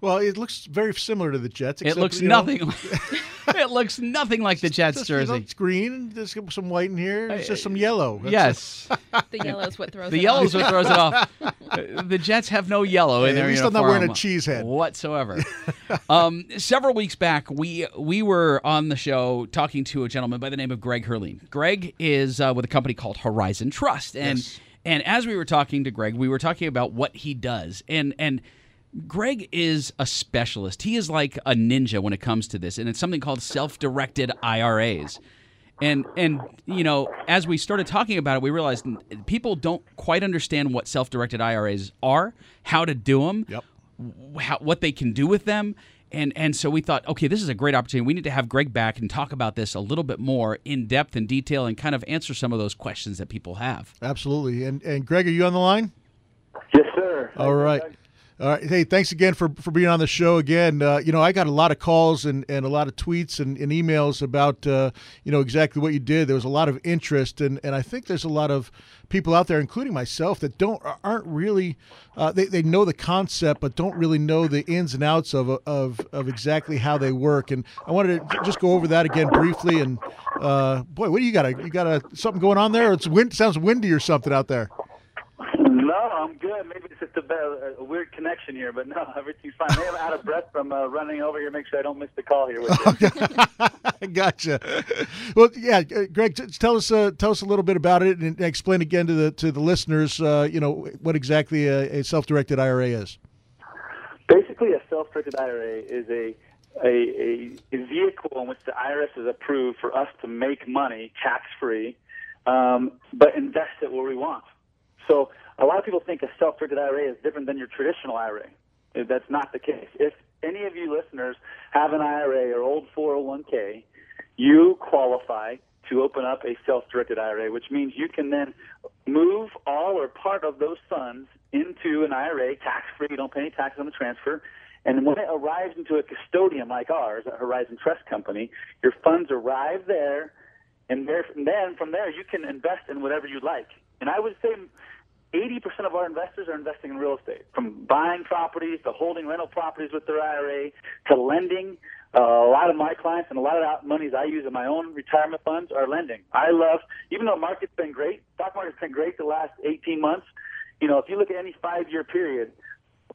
Well, 0.00 0.18
it 0.18 0.36
looks 0.38 0.66
very 0.66 0.94
similar 0.94 1.32
to 1.32 1.38
the 1.38 1.48
Jets. 1.48 1.82
It 1.82 1.96
looks 1.96 2.20
you 2.20 2.28
know, 2.28 2.36
nothing. 2.42 2.60
Like, 2.68 2.76
it 3.56 3.70
looks 3.70 3.98
nothing 3.98 4.42
like 4.42 4.60
the 4.60 4.70
Jets 4.70 4.98
just, 4.98 5.08
you 5.10 5.16
know, 5.16 5.22
jersey. 5.24 5.34
it's 5.42 5.54
green. 5.54 6.10
There's 6.10 6.36
some 6.52 6.68
white 6.70 6.90
in 6.90 6.96
here. 6.96 7.28
It's 7.30 7.46
just 7.48 7.62
some 7.62 7.76
yellow. 7.76 8.18
That's 8.22 8.32
yes, 8.32 8.88
The 9.30 9.38
yellow 9.44 9.62
is 9.62 9.78
what 9.78 9.90
throws 9.92 10.10
the 10.10 10.18
it 10.18 10.22
yellow 10.22 10.40
off. 10.40 10.44
is 10.46 10.54
what 10.54 10.68
throws 10.68 10.86
it 10.86 10.92
off. 10.92 11.30
Uh, 11.40 12.02
the 12.02 12.18
Jets 12.18 12.48
have 12.48 12.68
no 12.68 12.82
yellow 12.82 13.24
in 13.24 13.30
At 13.30 13.34
their 13.36 13.48
least 13.48 13.62
I'm 13.62 13.72
not 13.72 13.84
wearing 13.84 14.08
a 14.10 14.14
cheese 14.14 14.46
head. 14.46 14.64
whatsoever. 14.64 15.38
um, 16.10 16.44
several 16.58 16.94
weeks 16.94 17.14
back, 17.14 17.50
we 17.50 17.86
we 17.98 18.22
were 18.22 18.60
on 18.64 18.88
the 18.88 18.96
show 18.96 19.46
talking 19.46 19.84
to 19.84 20.04
a 20.04 20.08
gentleman 20.08 20.40
by 20.40 20.48
the 20.48 20.56
name 20.56 20.70
of 20.70 20.80
Greg 20.80 21.04
Herlean. 21.06 21.40
Greg 21.50 21.94
is 21.98 22.40
uh, 22.40 22.52
with 22.54 22.64
a 22.64 22.68
company 22.68 22.94
called 22.94 23.18
Horizon 23.18 23.70
Trust, 23.70 24.16
and 24.16 24.38
Yes. 24.38 24.60
and 24.84 25.06
as 25.06 25.26
we 25.26 25.36
were 25.36 25.44
talking 25.44 25.84
to 25.84 25.90
Greg, 25.90 26.14
we 26.14 26.28
were 26.28 26.38
talking 26.38 26.68
about 26.68 26.92
what 26.92 27.14
he 27.16 27.34
does, 27.34 27.82
and 27.88 28.14
and. 28.18 28.40
Greg 29.06 29.48
is 29.52 29.92
a 29.98 30.06
specialist. 30.06 30.82
He 30.82 30.96
is 30.96 31.08
like 31.08 31.36
a 31.46 31.52
ninja 31.54 32.00
when 32.00 32.12
it 32.12 32.20
comes 32.20 32.48
to 32.48 32.58
this, 32.58 32.76
and 32.78 32.88
it's 32.88 32.98
something 32.98 33.20
called 33.20 33.40
self-directed 33.40 34.32
IRAs. 34.42 35.20
And 35.82 36.04
and 36.16 36.40
you 36.66 36.84
know, 36.84 37.08
as 37.28 37.46
we 37.46 37.56
started 37.56 37.86
talking 37.86 38.18
about 38.18 38.36
it, 38.36 38.42
we 38.42 38.50
realized 38.50 38.84
people 39.26 39.56
don't 39.56 39.82
quite 39.96 40.22
understand 40.22 40.74
what 40.74 40.86
self-directed 40.88 41.40
IRAs 41.40 41.92
are, 42.02 42.34
how 42.64 42.84
to 42.84 42.94
do 42.94 43.26
them, 43.26 43.46
Yep. 43.48 43.64
how, 44.40 44.58
what 44.58 44.80
they 44.80 44.92
can 44.92 45.12
do 45.12 45.26
with 45.26 45.44
them. 45.44 45.74
And 46.12 46.32
and 46.34 46.56
so 46.56 46.68
we 46.68 46.80
thought, 46.80 47.06
okay, 47.08 47.28
this 47.28 47.40
is 47.40 47.48
a 47.48 47.54
great 47.54 47.74
opportunity. 47.76 48.04
We 48.04 48.14
need 48.14 48.24
to 48.24 48.30
have 48.30 48.48
Greg 48.48 48.72
back 48.72 48.98
and 48.98 49.08
talk 49.08 49.30
about 49.32 49.54
this 49.54 49.74
a 49.74 49.80
little 49.80 50.04
bit 50.04 50.18
more 50.18 50.58
in 50.64 50.86
depth 50.86 51.14
and 51.14 51.28
detail, 51.28 51.64
and 51.64 51.78
kind 51.78 51.94
of 51.94 52.04
answer 52.08 52.34
some 52.34 52.52
of 52.52 52.58
those 52.58 52.74
questions 52.74 53.18
that 53.18 53.28
people 53.28 53.54
have. 53.54 53.94
Absolutely. 54.02 54.64
And 54.64 54.82
and 54.82 55.06
Greg, 55.06 55.28
are 55.28 55.30
you 55.30 55.44
on 55.46 55.52
the 55.52 55.60
line? 55.60 55.92
Yes, 56.74 56.86
sir. 56.96 57.30
All 57.36 57.54
right. 57.54 57.82
All 58.40 58.48
right. 58.48 58.64
Hey, 58.64 58.84
thanks 58.84 59.12
again 59.12 59.34
for, 59.34 59.50
for 59.60 59.70
being 59.70 59.88
on 59.88 59.98
the 59.98 60.06
show 60.06 60.38
again. 60.38 60.80
Uh, 60.80 60.96
you 60.96 61.12
know, 61.12 61.20
I 61.20 61.30
got 61.30 61.46
a 61.46 61.50
lot 61.50 61.72
of 61.72 61.78
calls 61.78 62.24
and, 62.24 62.46
and 62.48 62.64
a 62.64 62.70
lot 62.70 62.88
of 62.88 62.96
tweets 62.96 63.38
and, 63.38 63.58
and 63.58 63.70
emails 63.70 64.22
about, 64.22 64.66
uh, 64.66 64.92
you 65.24 65.30
know, 65.30 65.40
exactly 65.40 65.82
what 65.82 65.92
you 65.92 65.98
did. 65.98 66.26
There 66.26 66.34
was 66.34 66.46
a 66.46 66.48
lot 66.48 66.66
of 66.66 66.80
interest, 66.82 67.42
and, 67.42 67.60
and 67.62 67.74
I 67.74 67.82
think 67.82 68.06
there's 68.06 68.24
a 68.24 68.30
lot 68.30 68.50
of 68.50 68.72
people 69.10 69.34
out 69.34 69.46
there, 69.46 69.60
including 69.60 69.92
myself, 69.92 70.40
that 70.40 70.56
don't 70.56 70.82
aren't 71.04 71.26
really 71.26 71.76
uh, 72.16 72.32
they, 72.32 72.46
they 72.46 72.62
know 72.62 72.86
the 72.86 72.94
concept, 72.94 73.60
but 73.60 73.76
don't 73.76 73.94
really 73.94 74.18
know 74.18 74.48
the 74.48 74.62
ins 74.62 74.94
and 74.94 75.02
outs 75.04 75.34
of, 75.34 75.50
of 75.66 76.00
of 76.10 76.26
exactly 76.26 76.78
how 76.78 76.96
they 76.96 77.12
work. 77.12 77.50
And 77.50 77.66
I 77.86 77.92
wanted 77.92 78.26
to 78.26 78.40
just 78.42 78.58
go 78.58 78.72
over 78.72 78.88
that 78.88 79.04
again 79.04 79.28
briefly. 79.28 79.80
And 79.80 79.98
uh, 80.40 80.84
boy, 80.84 81.10
what 81.10 81.18
do 81.18 81.26
you 81.26 81.32
got? 81.32 81.46
You 81.62 81.68
got 81.68 81.86
a 81.86 82.02
something 82.14 82.40
going 82.40 82.56
on 82.56 82.72
there? 82.72 82.94
It's 82.94 83.06
wind 83.06 83.34
sounds 83.34 83.58
windy 83.58 83.92
or 83.92 84.00
something 84.00 84.32
out 84.32 84.48
there. 84.48 84.70
No, 86.00 86.08
I'm 86.08 86.38
good. 86.38 86.66
Maybe 86.66 86.86
it's 86.90 87.00
just 87.00 87.16
a, 87.18 87.22
bit, 87.22 87.38
a 87.78 87.84
weird 87.84 88.10
connection 88.12 88.56
here, 88.56 88.72
but 88.72 88.88
no, 88.88 89.12
everything's 89.18 89.52
fine. 89.58 89.68
I'm 89.70 89.96
out 89.96 90.14
of 90.14 90.24
breath 90.24 90.44
from 90.50 90.72
uh, 90.72 90.86
running 90.86 91.20
over 91.20 91.38
here. 91.38 91.50
Make 91.50 91.66
sure 91.66 91.78
I 91.78 91.82
don't 91.82 91.98
miss 91.98 92.08
the 92.16 92.22
call 92.22 92.48
here 92.48 92.62
with 92.62 93.00
you. 94.00 94.08
gotcha. 94.12 94.60
Well, 95.36 95.50
yeah, 95.54 95.82
uh, 95.94 96.04
Greg, 96.10 96.36
tell 96.58 96.76
us 96.76 96.90
uh, 96.90 97.10
tell 97.18 97.32
us 97.32 97.42
a 97.42 97.44
little 97.44 97.62
bit 97.62 97.76
about 97.76 98.02
it 98.02 98.18
and 98.18 98.40
explain 98.40 98.80
again 98.80 99.06
to 99.08 99.12
the 99.12 99.30
to 99.32 99.52
the 99.52 99.60
listeners, 99.60 100.22
uh, 100.22 100.48
you 100.50 100.58
know, 100.58 100.88
what 101.02 101.16
exactly 101.16 101.66
a, 101.68 102.00
a 102.00 102.04
self-directed 102.04 102.58
IRA 102.58 102.88
is. 102.88 103.18
Basically, 104.26 104.72
a 104.72 104.80
self-directed 104.88 105.36
IRA 105.36 105.80
is 105.80 106.08
a, 106.08 106.34
a 106.82 106.88
a 106.88 107.50
a 107.72 107.86
vehicle 107.86 108.40
in 108.40 108.48
which 108.48 108.60
the 108.64 108.72
IRS 108.72 109.10
has 109.16 109.26
approved 109.26 109.78
for 109.78 109.94
us 109.94 110.08
to 110.22 110.28
make 110.28 110.66
money 110.66 111.12
tax-free, 111.22 111.94
um, 112.46 112.92
but 113.12 113.34
invest 113.36 113.82
it 113.82 113.92
where 113.92 114.04
we 114.04 114.16
want. 114.16 114.44
So 115.08 115.30
a 115.60 115.66
lot 115.66 115.78
of 115.78 115.84
people 115.84 116.00
think 116.00 116.22
a 116.22 116.30
self-directed 116.38 116.78
IRA 116.78 117.10
is 117.10 117.16
different 117.22 117.46
than 117.46 117.58
your 117.58 117.68
traditional 117.68 118.16
IRA. 118.16 118.48
That's 118.94 119.28
not 119.28 119.52
the 119.52 119.58
case. 119.58 119.88
If 119.98 120.14
any 120.42 120.64
of 120.64 120.74
you 120.74 120.94
listeners 120.94 121.36
have 121.72 121.92
an 121.92 122.00
IRA 122.00 122.56
or 122.56 122.62
old 122.62 122.86
401k, 122.96 123.84
you 124.36 124.76
qualify 124.80 125.56
to 125.90 126.02
open 126.02 126.24
up 126.24 126.44
a 126.44 126.56
self-directed 126.66 127.18
IRA, 127.18 127.52
which 127.52 127.70
means 127.70 127.92
you 127.96 128.08
can 128.08 128.30
then 128.30 128.54
move 129.06 129.50
all 129.66 129.94
or 129.96 130.08
part 130.08 130.44
of 130.44 130.58
those 130.58 130.78
funds 130.88 131.28
into 131.52 132.04
an 132.04 132.12
IRA 132.12 132.56
tax-free. 132.56 133.08
You 133.10 133.16
don't 133.16 133.32
pay 133.32 133.40
any 133.40 133.50
taxes 133.50 133.80
on 133.80 133.86
the 133.86 133.92
transfer. 133.92 134.42
And 134.84 135.04
when 135.04 135.18
it 135.18 135.26
arrives 135.28 135.74
into 135.76 135.96
a 135.96 136.02
custodian 136.02 136.68
like 136.68 136.90
ours, 136.90 137.24
a 137.26 137.36
Horizon 137.36 137.76
Trust 137.82 138.06
Company, 138.06 138.50
your 138.82 138.94
funds 139.04 139.30
arrive 139.30 139.82
there, 139.86 140.32
and 140.88 141.06
there, 141.06 141.24
and 141.36 141.46
then 141.46 141.76
from 141.76 141.92
there 141.92 142.10
you 142.10 142.24
can 142.24 142.44
invest 142.44 142.88
in 142.88 143.02
whatever 143.02 143.26
you 143.26 143.40
like. 143.40 143.68
And 144.00 144.08
I 144.08 144.18
would 144.18 144.36
say 144.40 144.48
80% 145.32 145.86
of 145.86 145.94
our 145.94 146.06
investors 146.06 146.48
are 146.48 146.54
investing 146.54 146.90
in 146.90 146.96
real 146.96 147.16
estate, 147.16 147.42
from 147.54 147.84
buying 147.86 148.24
properties 148.24 148.80
to 148.84 148.92
holding 148.92 149.26
rental 149.26 149.46
properties 149.46 149.90
with 149.92 150.06
their 150.06 150.20
IRA 150.20 150.70
to 151.08 151.14
lending. 151.14 151.76
Uh, 152.12 152.20
a 152.20 152.50
lot 152.50 152.68
of 152.68 152.74
my 152.74 152.92
clients 152.94 153.30
and 153.30 153.38
a 153.38 153.42
lot 153.42 153.56
of 153.56 153.62
that 153.62 153.86
monies 153.86 154.12
I 154.16 154.24
use 154.24 154.44
in 154.44 154.52
my 154.52 154.66
own 154.66 154.92
retirement 154.94 155.42
funds 155.44 155.70
are 155.70 155.86
lending. 155.86 156.22
I 156.32 156.50
love, 156.50 156.80
even 157.12 157.26
though 157.26 157.36
market's 157.36 157.72
been 157.76 157.92
great, 157.92 158.22
stock 158.34 158.56
market's 158.56 158.80
been 158.80 158.90
great 158.90 159.16
the 159.16 159.24
last 159.24 159.52
18 159.64 160.00
months. 160.00 160.26
You 160.80 160.88
know, 160.88 160.98
if 160.98 161.04
you 161.08 161.16
look 161.16 161.30
at 161.30 161.36
any 161.36 161.54
five-year 161.62 162.02
period, 162.02 162.50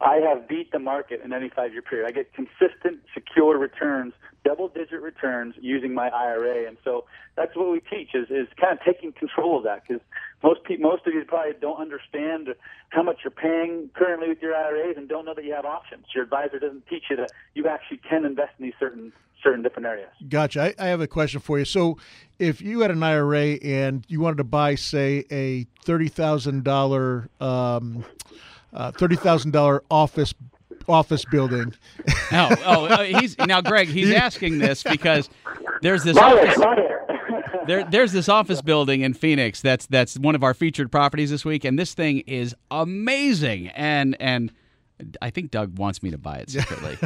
I 0.02 0.16
have 0.18 0.48
beat 0.48 0.72
the 0.72 0.80
market 0.80 1.22
in 1.24 1.32
any 1.32 1.50
five 1.50 1.72
year 1.72 1.82
period. 1.82 2.08
I 2.08 2.12
get 2.12 2.34
consistent, 2.34 3.00
secure 3.14 3.58
returns, 3.58 4.14
double 4.44 4.68
digit 4.68 5.02
returns 5.02 5.56
using 5.60 5.94
my 5.94 6.10
IRA. 6.10 6.68
And 6.68 6.78
so 6.84 7.06
that's 7.36 7.56
what 7.56 7.72
we 7.72 7.80
teach 7.80 8.10
is, 8.14 8.30
is 8.30 8.48
kind 8.60 8.78
of 8.78 8.80
taking 8.86 9.14
control 9.14 9.58
of 9.58 9.64
that 9.64 9.84
because 9.88 10.02
most 10.44 10.64
people, 10.64 10.90
most 10.90 11.08
of 11.08 11.14
you 11.14 11.24
probably 11.26 11.54
don't 11.60 11.80
understand 11.80 12.50
how 12.90 13.04
much 13.04 13.20
you're 13.24 13.32
paying 13.32 13.90
currently 13.94 14.30
with 14.30 14.42
your 14.42 14.56
IRAs 14.56 14.98
and 14.98 15.08
don't 15.08 15.26
know 15.26 15.34
that 15.34 15.46
you 15.46 15.54
have 15.54 15.66
options. 15.66 16.06
Your 16.14 16.26
advisor 16.26 16.60
doesn't 16.60 16.88
teach 16.88 17.04
you 17.10 17.16
that 17.18 17.32
you 17.54 17.68
actually 17.68 17.98
can 17.98 18.26
invest 18.26 18.52
in 18.60 18.66
these 18.66 18.76
certain 18.80 19.14
certain 19.44 19.62
different 19.62 19.86
areas. 19.86 20.10
Gotcha. 20.28 20.62
I, 20.64 20.76
I 20.80 20.88
have 20.88 21.02
a 21.02 21.08
question 21.08 21.40
for 21.40 21.60
you. 21.60 21.66
So, 21.66 21.98
if 22.40 22.62
you 22.62 22.80
had 22.82 22.90
an 22.90 23.04
IRA 23.04 23.58
and 23.62 24.04
you 24.08 24.20
wanted 24.20 24.38
to 24.38 24.44
buy, 24.44 24.76
say, 24.76 25.26
a 25.32 25.68
thirty 25.84 26.08
thousand 26.08 26.64
dollar 26.64 27.30
um, 27.40 28.04
uh, 28.76 28.92
thirty 28.92 29.16
thousand 29.16 29.52
dollar 29.52 29.84
office 29.90 30.34
office 30.88 31.26
building. 31.26 31.74
oh, 32.32 32.56
oh, 32.66 32.86
uh, 32.86 33.04
he's 33.04 33.38
now 33.40 33.62
Greg. 33.62 33.88
He's 33.88 34.12
asking 34.14 34.60
this 34.60 34.84
because 34.84 35.30
there's 35.82 36.04
this 36.04 36.18
office, 36.18 36.58
there, 37.68 37.84
there's 37.86 38.12
this 38.12 38.30
office 38.30 38.62
building 38.62 39.02
in 39.02 39.14
Phoenix 39.14 39.62
that's 39.62 39.86
that's 39.88 40.18
one 40.18 40.36
of 40.36 40.44
our 40.44 40.54
featured 40.54 40.92
properties 40.92 41.32
this 41.32 41.46
week, 41.46 41.66
and 41.66 41.78
this 41.80 41.94
thing 41.94 42.20
is 42.28 42.56
amazing. 42.72 43.70
And 43.70 44.16
and 44.20 44.52
I 45.22 45.30
think 45.30 45.52
Doug 45.52 45.78
wants 45.78 46.02
me 46.02 46.12
to 46.12 46.18
buy 46.18 46.38
it 46.38 46.50
secretly. 46.50 46.98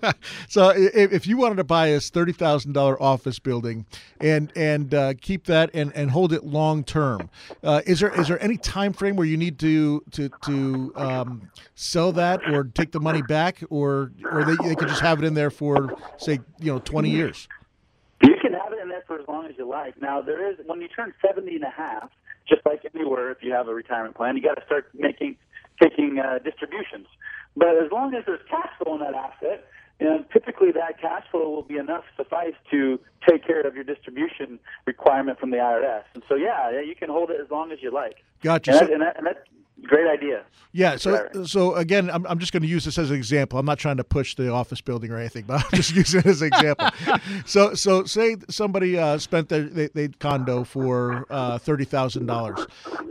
so 0.48 0.68
if, 0.70 1.12
if, 1.12 1.26
you 1.26 1.38
wanted 1.38 1.56
to 1.56 1.64
buy 1.64 1.88
a 1.88 2.00
thirty 2.00 2.32
thousand 2.32 2.72
dollar 2.72 3.00
office 3.02 3.38
building 3.38 3.86
and 4.20 4.52
and 4.54 4.92
uh, 4.92 5.14
keep 5.20 5.46
that 5.46 5.70
and, 5.72 5.92
and 5.94 6.10
hold 6.10 6.32
it 6.34 6.44
long 6.44 6.84
term, 6.84 7.30
uh, 7.62 7.80
is 7.86 8.00
there 8.00 8.18
is 8.20 8.28
there 8.28 8.42
any 8.42 8.58
time 8.58 8.92
frame 8.92 9.16
where 9.16 9.26
you 9.26 9.38
need 9.38 9.58
to 9.60 10.02
to 10.12 10.28
to 10.44 10.92
um, 10.96 11.50
sell 11.74 12.12
that 12.12 12.46
or 12.50 12.64
take 12.64 12.92
the 12.92 13.00
money 13.00 13.22
back, 13.22 13.62
or 13.70 14.12
or 14.30 14.44
they 14.44 14.68
they 14.68 14.74
could 14.74 14.88
just 14.88 15.00
have 15.00 15.18
it 15.18 15.24
in 15.24 15.32
there 15.32 15.50
for 15.50 15.96
say 16.18 16.40
you 16.60 16.72
know 16.72 16.78
twenty 16.80 17.08
years? 17.08 17.48
You 18.22 18.34
can 18.42 18.52
have 18.52 18.72
it 18.72 18.80
in 18.82 18.88
there 18.88 19.04
for 19.06 19.18
as 19.20 19.26
long 19.26 19.46
as 19.46 19.54
you 19.56 19.66
like. 19.66 20.00
Now 20.02 20.20
there 20.20 20.50
is 20.50 20.58
when 20.66 20.82
you 20.82 20.88
turn 20.88 21.14
seventy 21.24 21.54
and 21.54 21.64
a 21.64 21.70
half, 21.70 22.10
just 22.46 22.60
like 22.66 22.82
anywhere, 22.94 23.30
if 23.30 23.38
you 23.42 23.52
have 23.52 23.68
a 23.68 23.74
retirement 23.74 24.16
plan, 24.16 24.36
you 24.36 24.42
got 24.42 24.54
to 24.54 24.66
start 24.66 24.90
making 24.94 25.36
taking 25.80 26.18
uh, 26.18 26.38
distributions. 26.44 27.06
But 27.58 27.76
as 27.82 27.90
long 27.90 28.14
as 28.14 28.24
there's 28.24 28.40
cash 28.48 28.70
flow 28.78 28.94
in 28.94 29.00
that 29.00 29.14
asset, 29.14 29.66
and 30.00 30.24
typically 30.32 30.70
that 30.72 31.00
cash 31.00 31.24
flow 31.30 31.50
will 31.50 31.62
be 31.62 31.76
enough 31.76 32.04
suffice 32.16 32.54
to 32.70 33.00
take 33.28 33.44
care 33.44 33.60
of 33.62 33.74
your 33.74 33.82
distribution 33.82 34.60
requirement 34.86 35.40
from 35.40 35.50
the 35.50 35.56
IRS. 35.56 36.04
And 36.14 36.22
so, 36.28 36.36
yeah, 36.36 36.80
you 36.80 36.94
can 36.94 37.10
hold 37.10 37.30
it 37.30 37.40
as 37.42 37.50
long 37.50 37.72
as 37.72 37.78
you 37.82 37.90
like. 37.90 38.22
Gotcha. 38.42 38.70
And, 38.70 38.80
that, 38.80 38.92
and, 38.92 39.02
that, 39.02 39.16
and 39.18 39.26
that, 39.26 39.44
Great 39.84 40.06
idea. 40.06 40.44
Yeah. 40.72 40.96
So, 40.96 41.28
so 41.44 41.74
again, 41.74 42.10
I'm, 42.10 42.26
I'm 42.26 42.38
just 42.38 42.52
going 42.52 42.62
to 42.62 42.68
use 42.68 42.84
this 42.84 42.98
as 42.98 43.10
an 43.10 43.16
example. 43.16 43.58
I'm 43.58 43.66
not 43.66 43.78
trying 43.78 43.96
to 43.98 44.04
push 44.04 44.34
the 44.34 44.50
office 44.50 44.80
building 44.80 45.10
or 45.10 45.18
anything, 45.18 45.44
but 45.46 45.64
I'm 45.64 45.70
just 45.72 45.94
using 45.94 46.20
it 46.20 46.26
as 46.26 46.42
an 46.42 46.48
example. 46.48 46.88
so, 47.46 47.74
so 47.74 48.04
say 48.04 48.36
somebody 48.50 48.98
uh, 48.98 49.18
spent 49.18 49.48
their 49.48 49.62
they, 49.62 49.88
they 49.88 50.08
condo 50.08 50.64
for 50.64 51.26
uh, 51.30 51.58
thirty 51.58 51.84
thousand 51.84 52.26
dollars, 52.26 52.66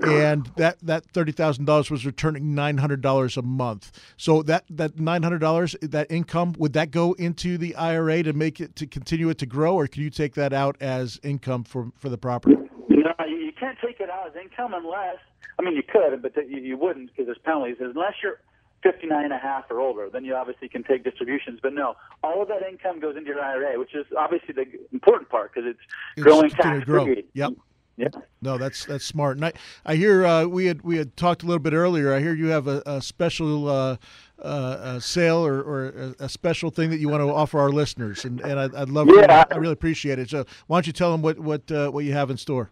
and 0.06 0.45
that 0.58 0.77
that 0.82 1.06
thirty 1.12 1.32
thousand 1.32 1.65
dollars 1.65 1.89
was 1.89 2.06
returning 2.06 2.53
nine 2.53 2.77
hundred 2.77 3.01
dollars 3.01 3.38
a 3.38 3.41
month. 3.41 3.91
So 4.17 4.43
that 4.43 4.65
that 4.69 4.99
nine 4.99 5.23
hundred 5.23 5.39
dollars, 5.39 5.75
that 5.82 6.12
income, 6.12 6.53
would 6.58 6.73
that 6.73 6.91
go 6.91 7.13
into 7.13 7.58
the 7.58 7.75
IRA 7.75 8.23
to 8.23 8.34
make 8.34 8.60
it 8.60 8.75
to 8.75 8.86
continue 8.88 9.30
it 9.30 9.38
to 9.39 9.45
grow, 9.45 9.73
or 9.73 9.88
can 9.88 10.03
you 10.03 10.10
take 10.10 10.36
that 10.36 10.53
out 10.53 10.75
as 10.82 11.19
income 11.23 11.63
for 11.63 11.91
for 11.95 12.10
the 12.10 12.17
property? 12.17 12.58
No, 12.97 13.13
you 13.25 13.51
can't 13.57 13.77
take 13.79 13.99
it 13.99 14.10
out 14.10 14.27
as 14.27 14.36
income 14.36 14.73
unless 14.73 15.17
I 15.60 15.63
mean, 15.63 15.75
you 15.75 15.83
could, 15.83 16.21
but 16.21 16.36
you, 16.47 16.60
you 16.60 16.77
wouldn't 16.77 17.10
because 17.10 17.25
there's 17.25 17.39
penalties. 17.43 17.77
Unless 17.79 18.15
you're 18.21 18.39
59 18.83 19.23
and 19.23 19.33
a 19.33 19.38
half 19.38 19.65
or 19.71 19.79
older, 19.79 20.10
then 20.12 20.23
you 20.23 20.36
obviously 20.36 20.69
can 20.69 20.83
take 20.83 21.03
distributions. 21.03 21.60
But 21.62 21.73
no, 21.73 21.95
all 22.23 22.41
of 22.41 22.47
that 22.49 22.62
income 22.67 22.99
goes 22.99 23.15
into 23.17 23.29
your 23.29 23.41
IRA, 23.41 23.79
which 23.79 23.95
is 23.95 24.05
obviously 24.17 24.53
the 24.53 24.65
important 24.91 25.29
part 25.29 25.53
because 25.53 25.69
it's, 25.69 25.79
it's, 26.15 26.23
growing 26.23 26.49
tax 26.51 26.86
free. 26.86 27.25
Yep. 27.33 27.53
Yeah. 27.99 28.10
No, 28.43 28.60
that's 28.60 28.86
that's 28.86 29.03
smart. 29.03 29.38
And 29.38 29.45
I, 29.45 29.53
I 29.83 29.95
hear 29.95 30.23
uh, 30.23 30.45
we 30.45 30.67
had 30.67 30.83
we 30.83 30.97
had 30.97 31.17
talked 31.17 31.41
a 31.41 31.47
little 31.47 31.63
bit 31.63 31.73
earlier. 31.73 32.13
I 32.13 32.19
hear 32.19 32.36
you 32.36 32.49
have 32.49 32.67
a, 32.67 32.83
a 32.86 33.01
special 33.01 33.67
uh, 33.67 33.97
uh, 34.39 34.99
sale 34.99 35.43
or, 35.43 35.60
or 35.63 36.13
a, 36.19 36.29
special 36.29 36.69
thing 36.69 36.91
that 36.91 36.99
you 36.99 37.10
want 37.10 37.23
to 37.23 37.33
offer 37.33 37.60
our 37.60 37.71
listeners, 37.71 38.23
and 38.23 38.39
and 38.41 38.60
I'd, 38.60 38.75
I'd 38.75 38.89
love. 38.89 39.07
Yeah. 39.12 39.45
To, 39.45 39.55
I 39.55 39.57
really 39.57 39.73
appreciate 39.73 40.19
it. 40.19 40.29
So 40.29 40.45
why 40.67 40.77
don't 40.77 40.86
you 40.86 40.93
tell 40.93 41.12
them 41.12 41.23
what 41.23 41.39
what 41.39 41.71
uh, 41.71 41.89
what 41.89 42.05
you 42.05 42.13
have 42.13 42.29
in 42.29 42.38
store? 42.38 42.69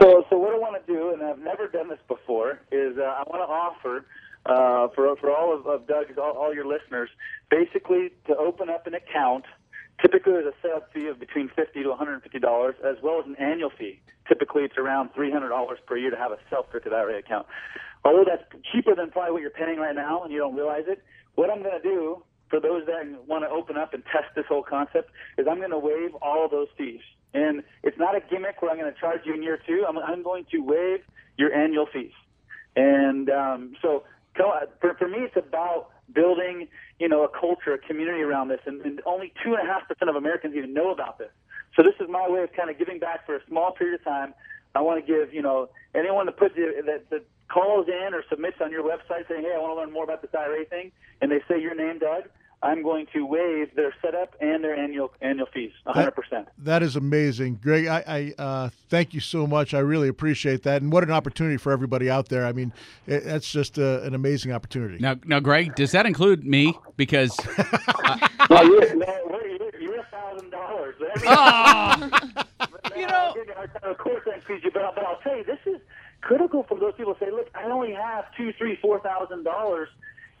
So, 0.00 0.24
so 0.30 0.38
what 0.38 0.54
I 0.54 0.58
want 0.58 0.86
to 0.86 0.92
do, 0.92 1.12
and 1.12 1.19
I've 1.30 1.38
never 1.38 1.68
done 1.68 1.88
this 1.88 1.98
before, 2.08 2.60
is 2.72 2.98
uh, 2.98 3.02
I 3.02 3.22
want 3.26 3.40
to 3.46 3.50
offer 3.50 4.04
uh, 4.46 4.88
for 4.94 5.16
for 5.16 5.30
all 5.30 5.54
of, 5.56 5.66
of 5.66 5.86
Doug's, 5.86 6.18
all, 6.18 6.32
all 6.32 6.54
your 6.54 6.66
listeners, 6.66 7.10
basically 7.50 8.10
to 8.26 8.36
open 8.36 8.68
up 8.68 8.86
an 8.86 8.94
account. 8.94 9.44
Typically, 10.02 10.32
there's 10.32 10.46
a 10.46 10.54
sales 10.62 10.82
fee 10.92 11.06
of 11.08 11.20
between 11.20 11.48
fifty 11.54 11.82
to 11.82 11.90
one 11.90 11.98
hundred 11.98 12.14
and 12.14 12.22
fifty 12.22 12.38
dollars, 12.38 12.74
as 12.84 12.96
well 13.02 13.20
as 13.20 13.26
an 13.26 13.36
annual 13.36 13.70
fee. 13.70 14.00
Typically, 14.28 14.62
it's 14.62 14.78
around 14.78 15.10
three 15.14 15.30
hundred 15.30 15.50
dollars 15.50 15.78
per 15.86 15.96
year 15.96 16.10
to 16.10 16.16
have 16.16 16.32
a 16.32 16.38
self-directed 16.48 16.92
IRA 16.92 17.18
account. 17.18 17.46
Although 18.04 18.24
that's 18.24 18.44
cheaper 18.72 18.94
than 18.94 19.10
probably 19.10 19.32
what 19.32 19.42
you're 19.42 19.50
paying 19.50 19.78
right 19.78 19.94
now, 19.94 20.22
and 20.22 20.32
you 20.32 20.38
don't 20.38 20.56
realize 20.56 20.84
it. 20.86 21.02
What 21.34 21.50
I'm 21.50 21.62
going 21.62 21.80
to 21.80 21.86
do 21.86 22.22
for 22.48 22.58
those 22.60 22.86
that 22.86 23.04
want 23.26 23.44
to 23.44 23.50
open 23.50 23.76
up 23.76 23.94
and 23.94 24.02
test 24.06 24.34
this 24.34 24.46
whole 24.48 24.62
concept 24.62 25.10
is 25.38 25.46
I'm 25.48 25.58
going 25.58 25.70
to 25.70 25.78
waive 25.78 26.14
all 26.22 26.44
of 26.44 26.50
those 26.50 26.68
fees. 26.76 27.00
And 27.32 27.62
it's 27.84 27.96
not 27.96 28.16
a 28.16 28.20
gimmick 28.20 28.60
where 28.60 28.72
I'm 28.72 28.78
going 28.78 28.92
to 28.92 28.98
charge 28.98 29.20
you 29.24 29.34
in 29.34 29.42
year 29.42 29.58
two. 29.64 29.84
I'm, 29.88 29.98
I'm 29.98 30.22
going 30.22 30.46
to 30.50 30.58
waive 30.58 31.02
your 31.40 31.52
annual 31.52 31.86
fees. 31.92 32.12
And 32.76 33.28
um, 33.30 33.74
so 33.82 34.04
for, 34.80 34.94
for 34.98 35.08
me, 35.08 35.18
it's 35.18 35.36
about 35.36 35.90
building, 36.12 36.68
you 36.98 37.08
know, 37.08 37.24
a 37.24 37.28
culture, 37.28 37.74
a 37.74 37.78
community 37.78 38.22
around 38.22 38.48
this. 38.48 38.60
And, 38.66 38.80
and 38.82 39.00
only 39.06 39.32
two 39.42 39.54
and 39.54 39.68
a 39.68 39.70
half 39.70 39.88
percent 39.88 40.08
of 40.08 40.16
Americans 40.16 40.54
even 40.56 40.72
know 40.74 40.90
about 40.90 41.18
this. 41.18 41.30
So 41.76 41.82
this 41.82 41.94
is 42.00 42.08
my 42.08 42.28
way 42.28 42.42
of 42.42 42.52
kind 42.52 42.70
of 42.70 42.78
giving 42.78 42.98
back 42.98 43.26
for 43.26 43.36
a 43.36 43.40
small 43.48 43.72
period 43.72 44.00
of 44.00 44.04
time. 44.04 44.34
I 44.74 44.82
want 44.82 45.04
to 45.04 45.06
give, 45.06 45.34
you 45.34 45.42
know, 45.42 45.68
anyone 45.94 46.26
that 46.26 46.36
puts 46.36 46.54
that, 46.54 47.10
that 47.10 47.24
calls 47.48 47.88
in 47.88 48.14
or 48.14 48.22
submits 48.28 48.58
on 48.62 48.70
your 48.70 48.84
website 48.84 49.26
saying, 49.28 49.42
"Hey, 49.42 49.52
I 49.54 49.58
want 49.58 49.72
to 49.72 49.80
learn 49.80 49.92
more 49.92 50.04
about 50.04 50.22
this 50.22 50.30
IRA 50.32 50.64
thing," 50.64 50.92
and 51.20 51.30
they 51.30 51.40
say 51.48 51.60
your 51.60 51.74
name, 51.74 51.98
Doug. 51.98 52.24
I'm 52.62 52.82
going 52.82 53.06
to 53.14 53.24
waive 53.24 53.74
their 53.74 53.94
setup 54.02 54.34
and 54.40 54.62
their 54.62 54.76
annual 54.76 55.10
annual 55.22 55.46
fees, 55.46 55.72
100%. 55.86 56.12
That, 56.30 56.48
that 56.58 56.82
is 56.82 56.94
amazing, 56.94 57.58
Greg. 57.62 57.86
I, 57.86 58.04
I 58.38 58.42
uh, 58.42 58.70
thank 58.90 59.14
you 59.14 59.20
so 59.20 59.46
much. 59.46 59.72
I 59.72 59.78
really 59.78 60.08
appreciate 60.08 60.62
that, 60.64 60.82
and 60.82 60.92
what 60.92 61.02
an 61.02 61.10
opportunity 61.10 61.56
for 61.56 61.72
everybody 61.72 62.10
out 62.10 62.28
there. 62.28 62.44
I 62.44 62.52
mean, 62.52 62.74
it, 63.06 63.24
that's 63.24 63.50
just 63.50 63.78
a, 63.78 64.02
an 64.02 64.14
amazing 64.14 64.52
opportunity. 64.52 64.98
Now, 64.98 65.16
now, 65.24 65.40
Greg, 65.40 65.74
does 65.74 65.92
that 65.92 66.04
include 66.04 66.44
me? 66.44 66.78
Because 66.98 67.38
uh, 67.56 68.28
well, 68.50 68.66
you're, 68.66 68.94
you're, 68.94 69.80
you're 69.80 70.00
a 70.00 70.06
thousand 70.10 70.50
dollars. 70.50 70.96
You 72.96 73.06
know, 73.06 73.34
of 73.82 73.96
course, 73.96 74.22
that 74.26 74.34
includes 74.34 74.64
you, 74.64 74.70
but, 74.72 74.94
but 74.94 75.04
I'll 75.06 75.20
tell 75.20 75.38
you, 75.38 75.44
this 75.44 75.60
is 75.64 75.80
critical 76.20 76.64
for 76.64 76.78
those 76.78 76.92
people. 76.96 77.14
to 77.14 77.24
say, 77.24 77.30
look, 77.30 77.48
I 77.54 77.64
only 77.64 77.92
have 77.94 78.26
two, 78.36 78.52
three, 78.58 78.76
four 78.76 79.00
thousand 79.00 79.44
dollars 79.44 79.88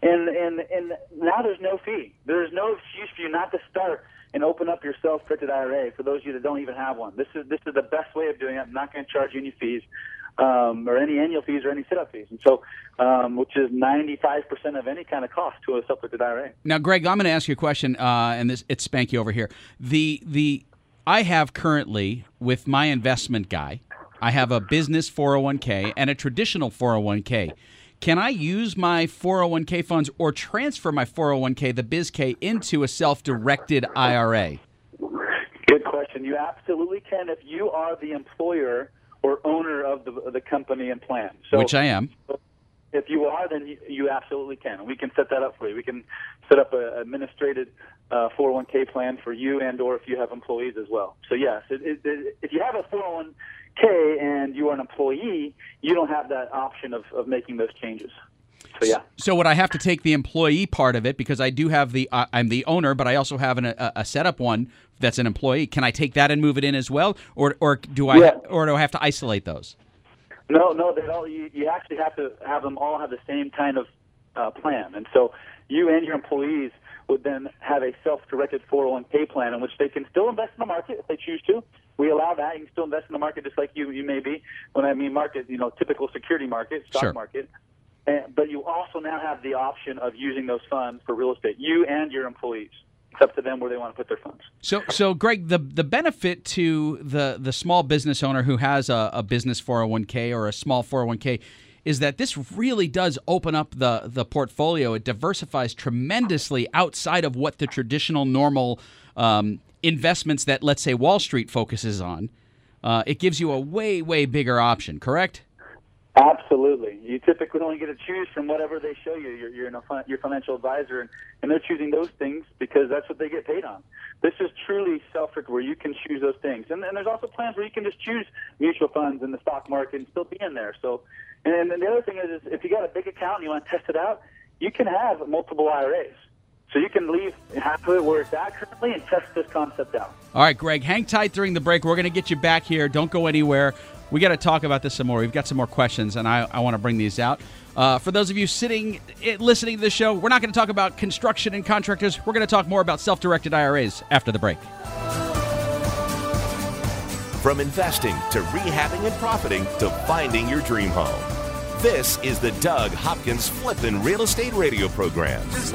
and 0.02 0.28
and 0.28 0.60
and 0.60 0.92
now 1.16 1.42
there's 1.42 1.60
no 1.60 1.78
fee. 1.84 2.12
There's 2.26 2.52
no 2.52 2.72
excuse 2.74 3.08
for 3.14 3.22
you 3.22 3.28
not 3.28 3.50
to 3.52 3.58
start 3.70 4.04
and 4.32 4.44
open 4.44 4.68
self-directed 5.30 5.50
IRA. 5.50 5.92
For 5.92 6.02
those 6.02 6.20
of 6.20 6.26
you 6.26 6.32
that 6.32 6.42
don't 6.42 6.60
even 6.60 6.74
have 6.74 6.96
one, 6.96 7.12
this 7.16 7.26
is 7.34 7.48
this 7.48 7.60
is 7.66 7.74
the 7.74 7.82
best 7.82 8.14
way 8.14 8.28
of 8.28 8.38
doing 8.38 8.56
it. 8.56 8.60
I'm 8.60 8.72
not 8.72 8.92
going 8.92 9.04
to 9.04 9.10
charge 9.10 9.34
you 9.34 9.40
any 9.40 9.54
fees. 9.58 9.82
Um, 10.38 10.88
or 10.88 10.96
any 10.96 11.18
annual 11.18 11.42
fees 11.42 11.64
or 11.66 11.70
any 11.70 11.84
setup 11.88 12.12
fees, 12.12 12.26
and 12.30 12.38
so 12.46 12.62
um, 12.98 13.36
which 13.36 13.50
is 13.56 13.68
95% 13.70 14.78
of 14.78 14.86
any 14.86 15.04
kind 15.04 15.22
of 15.22 15.30
cost 15.30 15.56
to 15.66 15.76
a 15.76 15.82
self-directed 15.86 16.22
IRA. 16.22 16.52
Now, 16.64 16.78
Greg, 16.78 17.04
I'm 17.04 17.18
going 17.18 17.24
to 17.24 17.30
ask 17.30 17.46
you 17.46 17.52
a 17.52 17.56
question, 17.56 17.94
uh, 17.96 18.36
and 18.38 18.48
this 18.48 18.64
it's 18.68 18.86
Spanky 18.86 19.18
over 19.18 19.32
here. 19.32 19.50
The 19.80 20.22
the 20.24 20.64
I 21.06 21.22
have 21.24 21.52
currently 21.52 22.24
with 22.38 22.66
my 22.66 22.86
investment 22.86 23.50
guy, 23.50 23.80
I 24.22 24.30
have 24.30 24.50
a 24.50 24.60
business 24.60 25.10
401k 25.10 25.92
and 25.94 26.08
a 26.08 26.14
traditional 26.14 26.70
401k. 26.70 27.52
Can 28.00 28.18
I 28.18 28.30
use 28.30 28.78
my 28.78 29.06
401k 29.06 29.84
funds 29.84 30.08
or 30.16 30.32
transfer 30.32 30.90
my 30.90 31.04
401k, 31.04 31.74
the 31.74 31.82
BizK, 31.82 32.36
into 32.40 32.82
a 32.82 32.88
self 32.88 33.22
directed 33.22 33.84
IRA? 33.94 34.58
Question. 36.04 36.24
You 36.24 36.36
absolutely 36.36 37.00
can 37.00 37.28
if 37.28 37.38
you 37.44 37.70
are 37.70 37.96
the 37.96 38.12
employer 38.12 38.90
or 39.22 39.40
owner 39.44 39.82
of 39.84 40.04
the, 40.04 40.30
the 40.32 40.40
company 40.40 40.90
and 40.90 41.00
plan. 41.00 41.30
So, 41.50 41.58
Which 41.58 41.74
I 41.74 41.84
am. 41.84 42.10
If 42.92 43.04
you 43.08 43.26
are, 43.26 43.48
then 43.48 43.66
you, 43.66 43.78
you 43.88 44.10
absolutely 44.10 44.56
can. 44.56 44.84
We 44.84 44.96
can 44.96 45.12
set 45.14 45.30
that 45.30 45.42
up 45.42 45.56
for 45.58 45.68
you. 45.68 45.76
We 45.76 45.82
can 45.82 46.02
set 46.48 46.58
up 46.58 46.72
an 46.72 46.92
administrated 47.00 47.68
uh, 48.10 48.30
401k 48.36 48.90
plan 48.90 49.18
for 49.22 49.32
you 49.32 49.60
and 49.60 49.80
or 49.80 49.94
if 49.94 50.02
you 50.08 50.18
have 50.18 50.32
employees 50.32 50.74
as 50.80 50.86
well. 50.90 51.16
So 51.28 51.36
yes, 51.36 51.62
it, 51.70 51.82
it, 51.82 52.00
it, 52.02 52.38
if 52.42 52.52
you 52.52 52.60
have 52.64 52.74
a 52.74 52.88
401 52.88 53.34
401k 53.80 54.20
and 54.20 54.56
you 54.56 54.68
are 54.68 54.74
an 54.74 54.80
employee, 54.80 55.54
you 55.80 55.94
don't 55.94 56.08
have 56.08 56.28
that 56.30 56.52
option 56.52 56.94
of, 56.94 57.04
of 57.14 57.28
making 57.28 57.56
those 57.56 57.72
changes. 57.80 58.10
So 58.80 58.86
yeah. 58.86 59.00
So 59.16 59.34
would 59.34 59.46
I 59.46 59.54
have 59.54 59.70
to 59.70 59.78
take 59.78 60.02
the 60.02 60.12
employee 60.12 60.66
part 60.66 60.96
of 60.96 61.04
it 61.06 61.16
because 61.16 61.40
I 61.40 61.50
do 61.50 61.68
have 61.68 61.92
the 61.92 62.08
uh, 62.12 62.26
I'm 62.32 62.48
the 62.48 62.64
owner, 62.66 62.94
but 62.94 63.06
I 63.06 63.14
also 63.16 63.36
have 63.38 63.58
an, 63.58 63.66
a, 63.66 63.92
a 63.96 64.04
setup 64.04 64.40
one 64.40 64.70
that's 65.00 65.18
an 65.18 65.26
employee. 65.26 65.66
Can 65.66 65.84
I 65.84 65.90
take 65.90 66.14
that 66.14 66.30
and 66.30 66.40
move 66.40 66.56
it 66.58 66.64
in 66.64 66.74
as 66.74 66.90
well, 66.90 67.16
or 67.34 67.56
or 67.60 67.76
do 67.76 68.08
I 68.08 68.16
Yeah. 68.18 68.30
or 68.48 68.66
do 68.66 68.74
I 68.76 68.80
have 68.80 68.90
to 68.92 69.02
isolate 69.02 69.44
those? 69.44 69.76
No, 70.48 70.72
no, 70.72 70.94
they 70.94 71.06
all. 71.06 71.26
You, 71.28 71.50
you 71.52 71.68
actually 71.68 71.96
have 71.98 72.16
to 72.16 72.32
have 72.46 72.62
them 72.62 72.76
all 72.78 72.98
have 72.98 73.10
the 73.10 73.18
same 73.26 73.50
kind 73.50 73.78
of 73.78 73.86
uh, 74.36 74.50
plan, 74.50 74.94
and 74.94 75.06
so 75.12 75.32
you 75.68 75.88
and 75.88 76.04
your 76.04 76.14
employees 76.14 76.72
would 77.08 77.22
then 77.24 77.48
have 77.58 77.82
a 77.82 77.92
self-directed 78.04 78.62
401k 78.70 79.28
plan 79.28 79.52
in 79.52 79.60
which 79.60 79.72
they 79.78 79.88
can 79.88 80.06
still 80.10 80.28
invest 80.28 80.50
in 80.56 80.60
the 80.60 80.66
market 80.66 80.96
if 81.00 81.06
they 81.08 81.16
choose 81.16 81.42
to. 81.42 81.62
We 81.98 82.08
allow 82.10 82.34
that. 82.34 82.54
You 82.58 82.64
can 82.66 82.72
still 82.72 82.84
invest 82.84 83.06
in 83.08 83.12
the 83.12 83.18
market 83.18 83.44
just 83.44 83.58
like 83.58 83.70
you 83.74 83.90
you 83.90 84.04
may 84.04 84.20
be. 84.20 84.42
When 84.72 84.84
I 84.84 84.94
mean 84.94 85.12
market, 85.12 85.46
you 85.48 85.58
know, 85.58 85.70
typical 85.70 86.08
security 86.12 86.46
market, 86.46 86.84
stock 86.88 87.02
Sure. 87.02 87.12
market. 87.12 87.48
And, 88.10 88.34
but 88.34 88.50
you 88.50 88.64
also 88.64 88.98
now 88.98 89.20
have 89.20 89.42
the 89.42 89.54
option 89.54 89.98
of 89.98 90.14
using 90.16 90.46
those 90.46 90.60
funds 90.68 91.02
for 91.06 91.14
real 91.14 91.32
estate. 91.32 91.56
You 91.58 91.84
and 91.86 92.10
your 92.10 92.26
employees. 92.26 92.70
It's 93.12 93.20
up 93.22 93.34
to 93.34 93.42
them 93.42 93.58
where 93.58 93.68
they 93.68 93.76
want 93.76 93.94
to 93.94 93.96
put 93.96 94.08
their 94.08 94.18
funds. 94.18 94.40
So, 94.62 94.82
so 94.88 95.14
Greg, 95.14 95.48
the 95.48 95.58
the 95.58 95.82
benefit 95.82 96.44
to 96.56 96.98
the 96.98 97.36
the 97.40 97.52
small 97.52 97.82
business 97.82 98.22
owner 98.22 98.44
who 98.44 98.56
has 98.58 98.88
a, 98.88 99.10
a 99.12 99.22
business 99.22 99.60
401k 99.60 100.32
or 100.32 100.46
a 100.46 100.52
small 100.52 100.84
401k 100.84 101.40
is 101.84 101.98
that 101.98 102.18
this 102.18 102.36
really 102.52 102.86
does 102.86 103.18
open 103.26 103.54
up 103.56 103.74
the 103.76 104.02
the 104.04 104.24
portfolio. 104.24 104.94
It 104.94 105.04
diversifies 105.04 105.74
tremendously 105.74 106.68
outside 106.72 107.24
of 107.24 107.34
what 107.34 107.58
the 107.58 107.66
traditional 107.66 108.24
normal 108.24 108.78
um, 109.16 109.60
investments 109.82 110.44
that 110.44 110.62
let's 110.62 110.82
say 110.82 110.94
Wall 110.94 111.18
Street 111.18 111.50
focuses 111.50 112.00
on. 112.00 112.30
Uh, 112.82 113.02
it 113.06 113.18
gives 113.18 113.40
you 113.40 113.50
a 113.50 113.58
way 113.58 114.02
way 114.02 114.24
bigger 114.24 114.60
option. 114.60 115.00
Correct? 115.00 115.42
Absolutely. 116.20 116.98
You 117.02 117.18
typically 117.18 117.62
only 117.62 117.78
get 117.78 117.86
to 117.86 117.94
choose 117.94 118.28
from 118.34 118.46
whatever 118.46 118.78
they 118.78 118.94
show 119.02 119.14
you. 119.14 119.30
You're, 119.30 119.48
you're 119.48 119.68
a 119.68 120.04
your 120.06 120.18
financial 120.18 120.54
advisor, 120.54 121.00
and, 121.00 121.08
and 121.40 121.50
they're 121.50 121.62
choosing 121.66 121.90
those 121.90 122.10
things 122.18 122.44
because 122.58 122.90
that's 122.90 123.08
what 123.08 123.18
they 123.18 123.30
get 123.30 123.46
paid 123.46 123.64
on. 123.64 123.82
This 124.20 124.34
is 124.38 124.50
truly 124.66 125.02
self 125.14 125.32
directed 125.32 125.50
where 125.50 125.62
you 125.62 125.74
can 125.74 125.94
choose 126.06 126.20
those 126.20 126.34
things. 126.42 126.66
And, 126.68 126.84
and 126.84 126.94
there's 126.94 127.06
also 127.06 127.26
plans 127.26 127.56
where 127.56 127.64
you 127.64 127.72
can 127.72 127.84
just 127.84 127.98
choose 128.00 128.26
mutual 128.58 128.88
funds 128.88 129.22
in 129.22 129.30
the 129.30 129.40
stock 129.40 129.70
market 129.70 129.96
and 129.96 130.06
still 130.10 130.24
be 130.24 130.36
in 130.42 130.52
there. 130.52 130.74
So, 130.82 131.00
and 131.46 131.70
then 131.70 131.80
the 131.80 131.86
other 131.86 132.02
thing 132.02 132.18
is, 132.18 132.42
is 132.42 132.52
if 132.52 132.64
you 132.64 132.68
got 132.68 132.84
a 132.84 132.88
big 132.88 133.06
account 133.06 133.36
and 133.36 133.44
you 133.44 133.50
want 133.50 133.64
to 133.64 133.70
test 133.70 133.88
it 133.88 133.96
out, 133.96 134.20
you 134.58 134.70
can 134.70 134.86
have 134.86 135.26
multiple 135.26 135.70
IRAs. 135.70 136.12
So 136.70 136.78
you 136.78 136.90
can 136.90 137.10
leave 137.10 137.34
half 137.56 137.86
of 137.88 137.96
it 137.96 138.04
where 138.04 138.20
it's 138.20 138.32
at 138.34 138.54
currently 138.56 138.92
and 138.92 139.02
test 139.06 139.34
this 139.34 139.46
concept 139.48 139.94
out. 139.94 140.14
All 140.34 140.42
right, 140.42 140.56
Greg, 140.56 140.84
hang 140.84 141.06
tight 141.06 141.32
during 141.32 141.54
the 141.54 141.60
break. 141.60 141.84
We're 141.84 141.96
going 141.96 142.04
to 142.04 142.10
get 142.10 142.28
you 142.28 142.36
back 142.36 142.64
here. 142.64 142.88
Don't 142.88 143.10
go 143.10 143.26
anywhere. 143.26 143.74
We 144.10 144.20
got 144.20 144.28
to 144.28 144.36
talk 144.36 144.64
about 144.64 144.82
this 144.82 144.94
some 144.94 145.06
more. 145.06 145.20
We've 145.20 145.32
got 145.32 145.46
some 145.46 145.56
more 145.56 145.66
questions, 145.66 146.16
and 146.16 146.26
I, 146.26 146.48
I 146.50 146.60
want 146.60 146.74
to 146.74 146.78
bring 146.78 146.98
these 146.98 147.18
out. 147.18 147.40
Uh, 147.76 147.98
for 147.98 148.10
those 148.10 148.30
of 148.30 148.36
you 148.36 148.46
sitting, 148.46 149.00
eh, 149.22 149.36
listening 149.38 149.76
to 149.76 149.80
the 149.80 149.90
show, 149.90 150.12
we're 150.14 150.28
not 150.28 150.42
going 150.42 150.52
to 150.52 150.58
talk 150.58 150.68
about 150.68 150.96
construction 150.96 151.54
and 151.54 151.64
contractors. 151.64 152.18
We're 152.26 152.32
going 152.32 152.46
to 152.46 152.50
talk 152.50 152.66
more 152.66 152.80
about 152.80 153.00
self 153.00 153.20
directed 153.20 153.54
IRAs 153.54 154.02
after 154.10 154.32
the 154.32 154.38
break. 154.38 154.58
From 157.40 157.60
investing 157.60 158.14
to 158.32 158.40
rehabbing 158.50 159.04
and 159.04 159.14
profiting 159.14 159.64
to 159.78 159.88
finding 160.06 160.48
your 160.48 160.60
dream 160.62 160.90
home. 160.90 161.22
This 161.80 162.18
is 162.18 162.38
the 162.38 162.50
Doug 162.60 162.90
Hopkins 162.90 163.48
Flippin' 163.48 164.02
Real 164.02 164.22
Estate 164.22 164.52
Radio 164.52 164.88
Program. 164.88 165.48
Just 165.50 165.74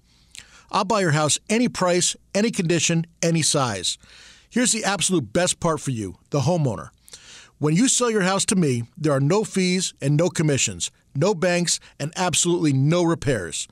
I'll 0.71 0.85
buy 0.85 1.01
your 1.01 1.11
house 1.11 1.37
any 1.49 1.67
price, 1.67 2.15
any 2.33 2.51
condition, 2.51 3.05
any 3.21 3.41
size. 3.41 3.97
Here's 4.49 4.71
the 4.71 4.83
absolute 4.83 5.33
best 5.33 5.59
part 5.59 5.79
for 5.79 5.91
you, 5.91 6.15
the 6.29 6.41
homeowner. 6.41 6.89
When 7.59 7.75
you 7.75 7.87
sell 7.87 8.09
your 8.09 8.21
house 8.21 8.45
to 8.45 8.55
me, 8.55 8.83
there 8.97 9.13
are 9.13 9.19
no 9.19 9.43
fees 9.43 9.93
and 10.01 10.17
no 10.17 10.29
commissions, 10.29 10.89
no 11.13 11.35
banks, 11.35 11.79
and 11.99 12.11
absolutely 12.15 12.73
no 12.73 13.03
repairs. 13.03 13.67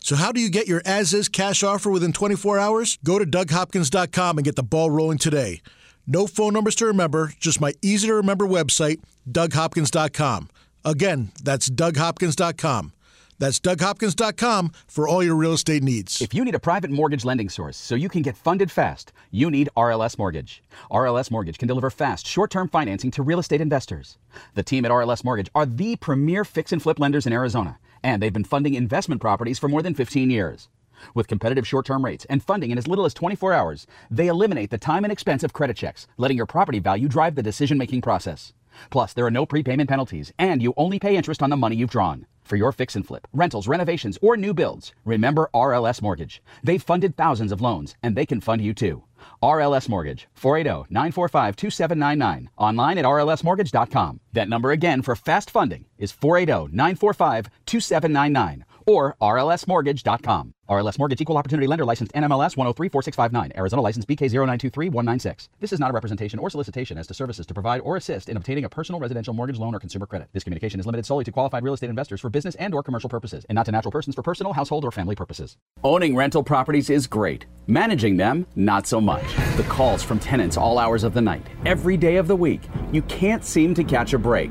So, 0.00 0.16
how 0.16 0.32
do 0.32 0.40
you 0.40 0.50
get 0.50 0.66
your 0.66 0.82
as 0.84 1.12
is 1.14 1.28
cash 1.28 1.62
offer 1.62 1.90
within 1.90 2.12
24 2.12 2.58
hours? 2.58 2.98
Go 3.04 3.18
to 3.18 3.24
DougHopkins.com 3.24 4.38
and 4.38 4.44
get 4.44 4.56
the 4.56 4.62
ball 4.62 4.90
rolling 4.90 5.18
today. 5.18 5.60
No 6.06 6.26
phone 6.26 6.54
numbers 6.54 6.74
to 6.76 6.86
remember, 6.86 7.32
just 7.38 7.60
my 7.60 7.74
easy 7.82 8.08
to 8.08 8.14
remember 8.14 8.46
website, 8.46 9.00
DougHopkins.com. 9.30 10.48
Again, 10.84 11.30
that's 11.42 11.68
DougHopkins.com. 11.68 12.92
That's 13.40 13.60
DougHopkins.com 13.60 14.72
for 14.88 15.06
all 15.06 15.22
your 15.22 15.36
real 15.36 15.52
estate 15.52 15.84
needs. 15.84 16.20
If 16.20 16.34
you 16.34 16.44
need 16.44 16.56
a 16.56 16.60
private 16.60 16.90
mortgage 16.90 17.24
lending 17.24 17.48
source 17.48 17.76
so 17.76 17.94
you 17.94 18.08
can 18.08 18.22
get 18.22 18.36
funded 18.36 18.68
fast, 18.68 19.12
you 19.30 19.48
need 19.48 19.68
RLS 19.76 20.18
Mortgage. 20.18 20.60
RLS 20.90 21.30
Mortgage 21.30 21.56
can 21.56 21.68
deliver 21.68 21.88
fast, 21.88 22.26
short 22.26 22.50
term 22.50 22.68
financing 22.68 23.12
to 23.12 23.22
real 23.22 23.38
estate 23.38 23.60
investors. 23.60 24.18
The 24.54 24.64
team 24.64 24.84
at 24.84 24.90
RLS 24.90 25.24
Mortgage 25.24 25.50
are 25.54 25.66
the 25.66 25.94
premier 25.96 26.44
fix 26.44 26.72
and 26.72 26.82
flip 26.82 26.98
lenders 26.98 27.26
in 27.26 27.32
Arizona, 27.32 27.78
and 28.02 28.20
they've 28.20 28.32
been 28.32 28.42
funding 28.42 28.74
investment 28.74 29.20
properties 29.20 29.58
for 29.58 29.68
more 29.68 29.82
than 29.82 29.94
15 29.94 30.30
years. 30.30 30.68
With 31.14 31.28
competitive 31.28 31.66
short 31.66 31.86
term 31.86 32.04
rates 32.04 32.24
and 32.28 32.42
funding 32.42 32.72
in 32.72 32.78
as 32.78 32.88
little 32.88 33.04
as 33.04 33.14
24 33.14 33.52
hours, 33.52 33.86
they 34.10 34.26
eliminate 34.26 34.70
the 34.70 34.78
time 34.78 35.04
and 35.04 35.12
expense 35.12 35.44
of 35.44 35.52
credit 35.52 35.76
checks, 35.76 36.08
letting 36.16 36.36
your 36.36 36.46
property 36.46 36.80
value 36.80 37.06
drive 37.06 37.36
the 37.36 37.42
decision 37.44 37.78
making 37.78 38.00
process. 38.02 38.52
Plus, 38.90 39.12
there 39.12 39.26
are 39.26 39.30
no 39.30 39.46
prepayment 39.46 39.88
penalties, 39.88 40.32
and 40.38 40.60
you 40.62 40.74
only 40.76 40.98
pay 40.98 41.16
interest 41.16 41.40
on 41.42 41.50
the 41.50 41.56
money 41.56 41.76
you've 41.76 41.90
drawn. 41.90 42.26
For 42.48 42.56
your 42.56 42.72
fix 42.72 42.96
and 42.96 43.06
flip, 43.06 43.28
rentals, 43.34 43.68
renovations, 43.68 44.18
or 44.22 44.34
new 44.34 44.54
builds, 44.54 44.92
remember 45.04 45.50
RLS 45.54 46.00
Mortgage. 46.00 46.42
They've 46.64 46.82
funded 46.82 47.14
thousands 47.14 47.52
of 47.52 47.60
loans, 47.60 47.94
and 48.02 48.16
they 48.16 48.24
can 48.24 48.40
fund 48.40 48.62
you 48.62 48.72
too. 48.72 49.04
RLS 49.42 49.86
Mortgage, 49.86 50.28
oh, 50.28 50.40
480 50.40 50.86
945 50.90 51.56
2799. 51.56 52.48
Online 52.56 52.96
at 52.96 53.04
rlsmortgage.com. 53.04 54.20
That 54.32 54.48
number 54.48 54.70
again 54.70 55.02
for 55.02 55.14
fast 55.14 55.50
funding 55.50 55.84
is 55.98 56.10
oh, 56.10 56.20
480 56.22 56.74
945 56.74 57.50
2799 57.66 58.64
or 58.86 59.14
rlsmortgage.com. 59.20 60.54
RLS 60.68 60.98
Mortgage 60.98 61.22
Equal 61.22 61.38
Opportunity 61.38 61.66
Lender 61.66 61.86
Licensed 61.86 62.12
NMLS 62.12 62.54
1034659. 62.54 63.56
Arizona 63.56 63.80
License 63.80 64.04
BK0923196. 64.04 65.48
This 65.60 65.72
is 65.72 65.80
not 65.80 65.90
a 65.90 65.94
representation 65.94 66.38
or 66.38 66.50
solicitation 66.50 66.98
as 66.98 67.06
to 67.06 67.14
services 67.14 67.46
to 67.46 67.54
provide 67.54 67.80
or 67.80 67.96
assist 67.96 68.28
in 68.28 68.36
obtaining 68.36 68.64
a 68.64 68.68
personal 68.68 69.00
residential 69.00 69.32
mortgage 69.32 69.58
loan 69.58 69.74
or 69.74 69.80
consumer 69.80 70.04
credit. 70.04 70.28
This 70.34 70.44
communication 70.44 70.78
is 70.78 70.84
limited 70.84 71.06
solely 71.06 71.24
to 71.24 71.32
qualified 71.32 71.64
real 71.64 71.72
estate 71.72 71.88
investors 71.88 72.20
for 72.20 72.28
business 72.28 72.54
and 72.56 72.74
or 72.74 72.82
commercial 72.82 73.08
purposes 73.08 73.46
and 73.48 73.56
not 73.56 73.64
to 73.64 73.72
natural 73.72 73.92
persons 73.92 74.14
for 74.14 74.22
personal, 74.22 74.52
household, 74.52 74.84
or 74.84 74.92
family 74.92 75.14
purposes. 75.14 75.56
Owning 75.84 76.14
rental 76.14 76.42
properties 76.42 76.90
is 76.90 77.06
great. 77.06 77.46
Managing 77.66 78.18
them, 78.18 78.46
not 78.54 78.86
so 78.86 79.00
much. 79.00 79.24
The 79.56 79.64
calls 79.70 80.02
from 80.02 80.18
tenants 80.18 80.58
all 80.58 80.78
hours 80.78 81.02
of 81.02 81.14
the 81.14 81.22
night, 81.22 81.46
every 81.64 81.96
day 81.96 82.16
of 82.16 82.28
the 82.28 82.36
week. 82.36 82.60
You 82.92 83.00
can't 83.02 83.42
seem 83.42 83.74
to 83.74 83.84
catch 83.84 84.12
a 84.12 84.18
break. 84.18 84.50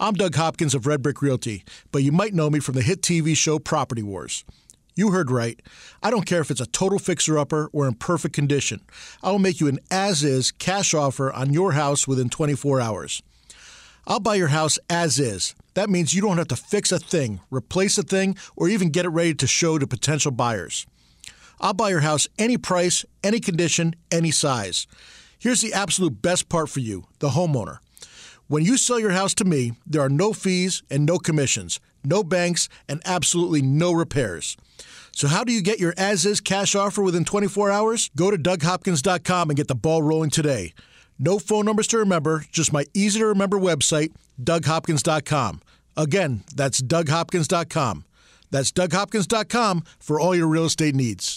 I'm 0.00 0.14
Doug 0.14 0.34
Hopkins 0.36 0.74
of 0.74 0.86
Red 0.86 1.02
Brick 1.02 1.20
Realty, 1.22 1.64
but 1.90 2.04
you 2.04 2.12
might 2.12 2.32
know 2.32 2.48
me 2.50 2.60
from 2.60 2.76
the 2.76 2.82
hit 2.82 3.02
TV 3.02 3.36
show 3.36 3.58
Property 3.58 4.02
Wars. 4.02 4.44
You 4.98 5.12
heard 5.12 5.30
right. 5.30 5.62
I 6.02 6.10
don't 6.10 6.26
care 6.26 6.40
if 6.40 6.50
it's 6.50 6.60
a 6.60 6.66
total 6.66 6.98
fixer 6.98 7.38
upper 7.38 7.70
or 7.72 7.86
in 7.86 7.94
perfect 7.94 8.34
condition. 8.34 8.80
I 9.22 9.30
will 9.30 9.38
make 9.38 9.60
you 9.60 9.68
an 9.68 9.78
as 9.92 10.24
is 10.24 10.50
cash 10.50 10.92
offer 10.92 11.32
on 11.32 11.52
your 11.52 11.70
house 11.70 12.08
within 12.08 12.28
24 12.28 12.80
hours. 12.80 13.22
I'll 14.08 14.18
buy 14.18 14.34
your 14.34 14.48
house 14.48 14.76
as 14.90 15.20
is. 15.20 15.54
That 15.74 15.88
means 15.88 16.14
you 16.14 16.20
don't 16.20 16.38
have 16.38 16.48
to 16.48 16.56
fix 16.56 16.90
a 16.90 16.98
thing, 16.98 17.38
replace 17.48 17.96
a 17.96 18.02
thing, 18.02 18.36
or 18.56 18.68
even 18.68 18.90
get 18.90 19.04
it 19.04 19.10
ready 19.10 19.34
to 19.34 19.46
show 19.46 19.78
to 19.78 19.86
potential 19.86 20.32
buyers. 20.32 20.84
I'll 21.60 21.74
buy 21.74 21.90
your 21.90 22.00
house 22.00 22.26
any 22.36 22.58
price, 22.58 23.04
any 23.22 23.38
condition, 23.38 23.94
any 24.10 24.32
size. 24.32 24.88
Here's 25.38 25.60
the 25.60 25.74
absolute 25.74 26.20
best 26.22 26.48
part 26.48 26.70
for 26.70 26.80
you, 26.80 27.04
the 27.20 27.28
homeowner. 27.28 27.78
When 28.48 28.64
you 28.64 28.76
sell 28.76 28.98
your 28.98 29.12
house 29.12 29.34
to 29.34 29.44
me, 29.44 29.74
there 29.86 30.02
are 30.02 30.08
no 30.08 30.32
fees 30.32 30.82
and 30.90 31.06
no 31.06 31.18
commissions, 31.18 31.78
no 32.02 32.24
banks, 32.24 32.68
and 32.88 33.00
absolutely 33.04 33.62
no 33.62 33.92
repairs. 33.92 34.56
So, 35.18 35.26
how 35.26 35.42
do 35.42 35.52
you 35.52 35.62
get 35.62 35.80
your 35.80 35.94
as 35.96 36.24
is 36.24 36.40
cash 36.40 36.76
offer 36.76 37.02
within 37.02 37.24
24 37.24 37.72
hours? 37.72 38.08
Go 38.14 38.30
to 38.30 38.38
DougHopkins.com 38.38 39.50
and 39.50 39.56
get 39.56 39.66
the 39.66 39.74
ball 39.74 40.00
rolling 40.00 40.30
today. 40.30 40.72
No 41.18 41.40
phone 41.40 41.64
numbers 41.64 41.88
to 41.88 41.98
remember, 41.98 42.44
just 42.52 42.72
my 42.72 42.86
easy 42.94 43.18
to 43.18 43.26
remember 43.26 43.58
website, 43.58 44.12
DougHopkins.com. 44.40 45.60
Again, 45.96 46.44
that's 46.54 46.80
DougHopkins.com. 46.80 48.04
That's 48.52 48.70
DougHopkins.com 48.70 49.82
for 49.98 50.20
all 50.20 50.36
your 50.36 50.46
real 50.46 50.66
estate 50.66 50.94
needs. 50.94 51.36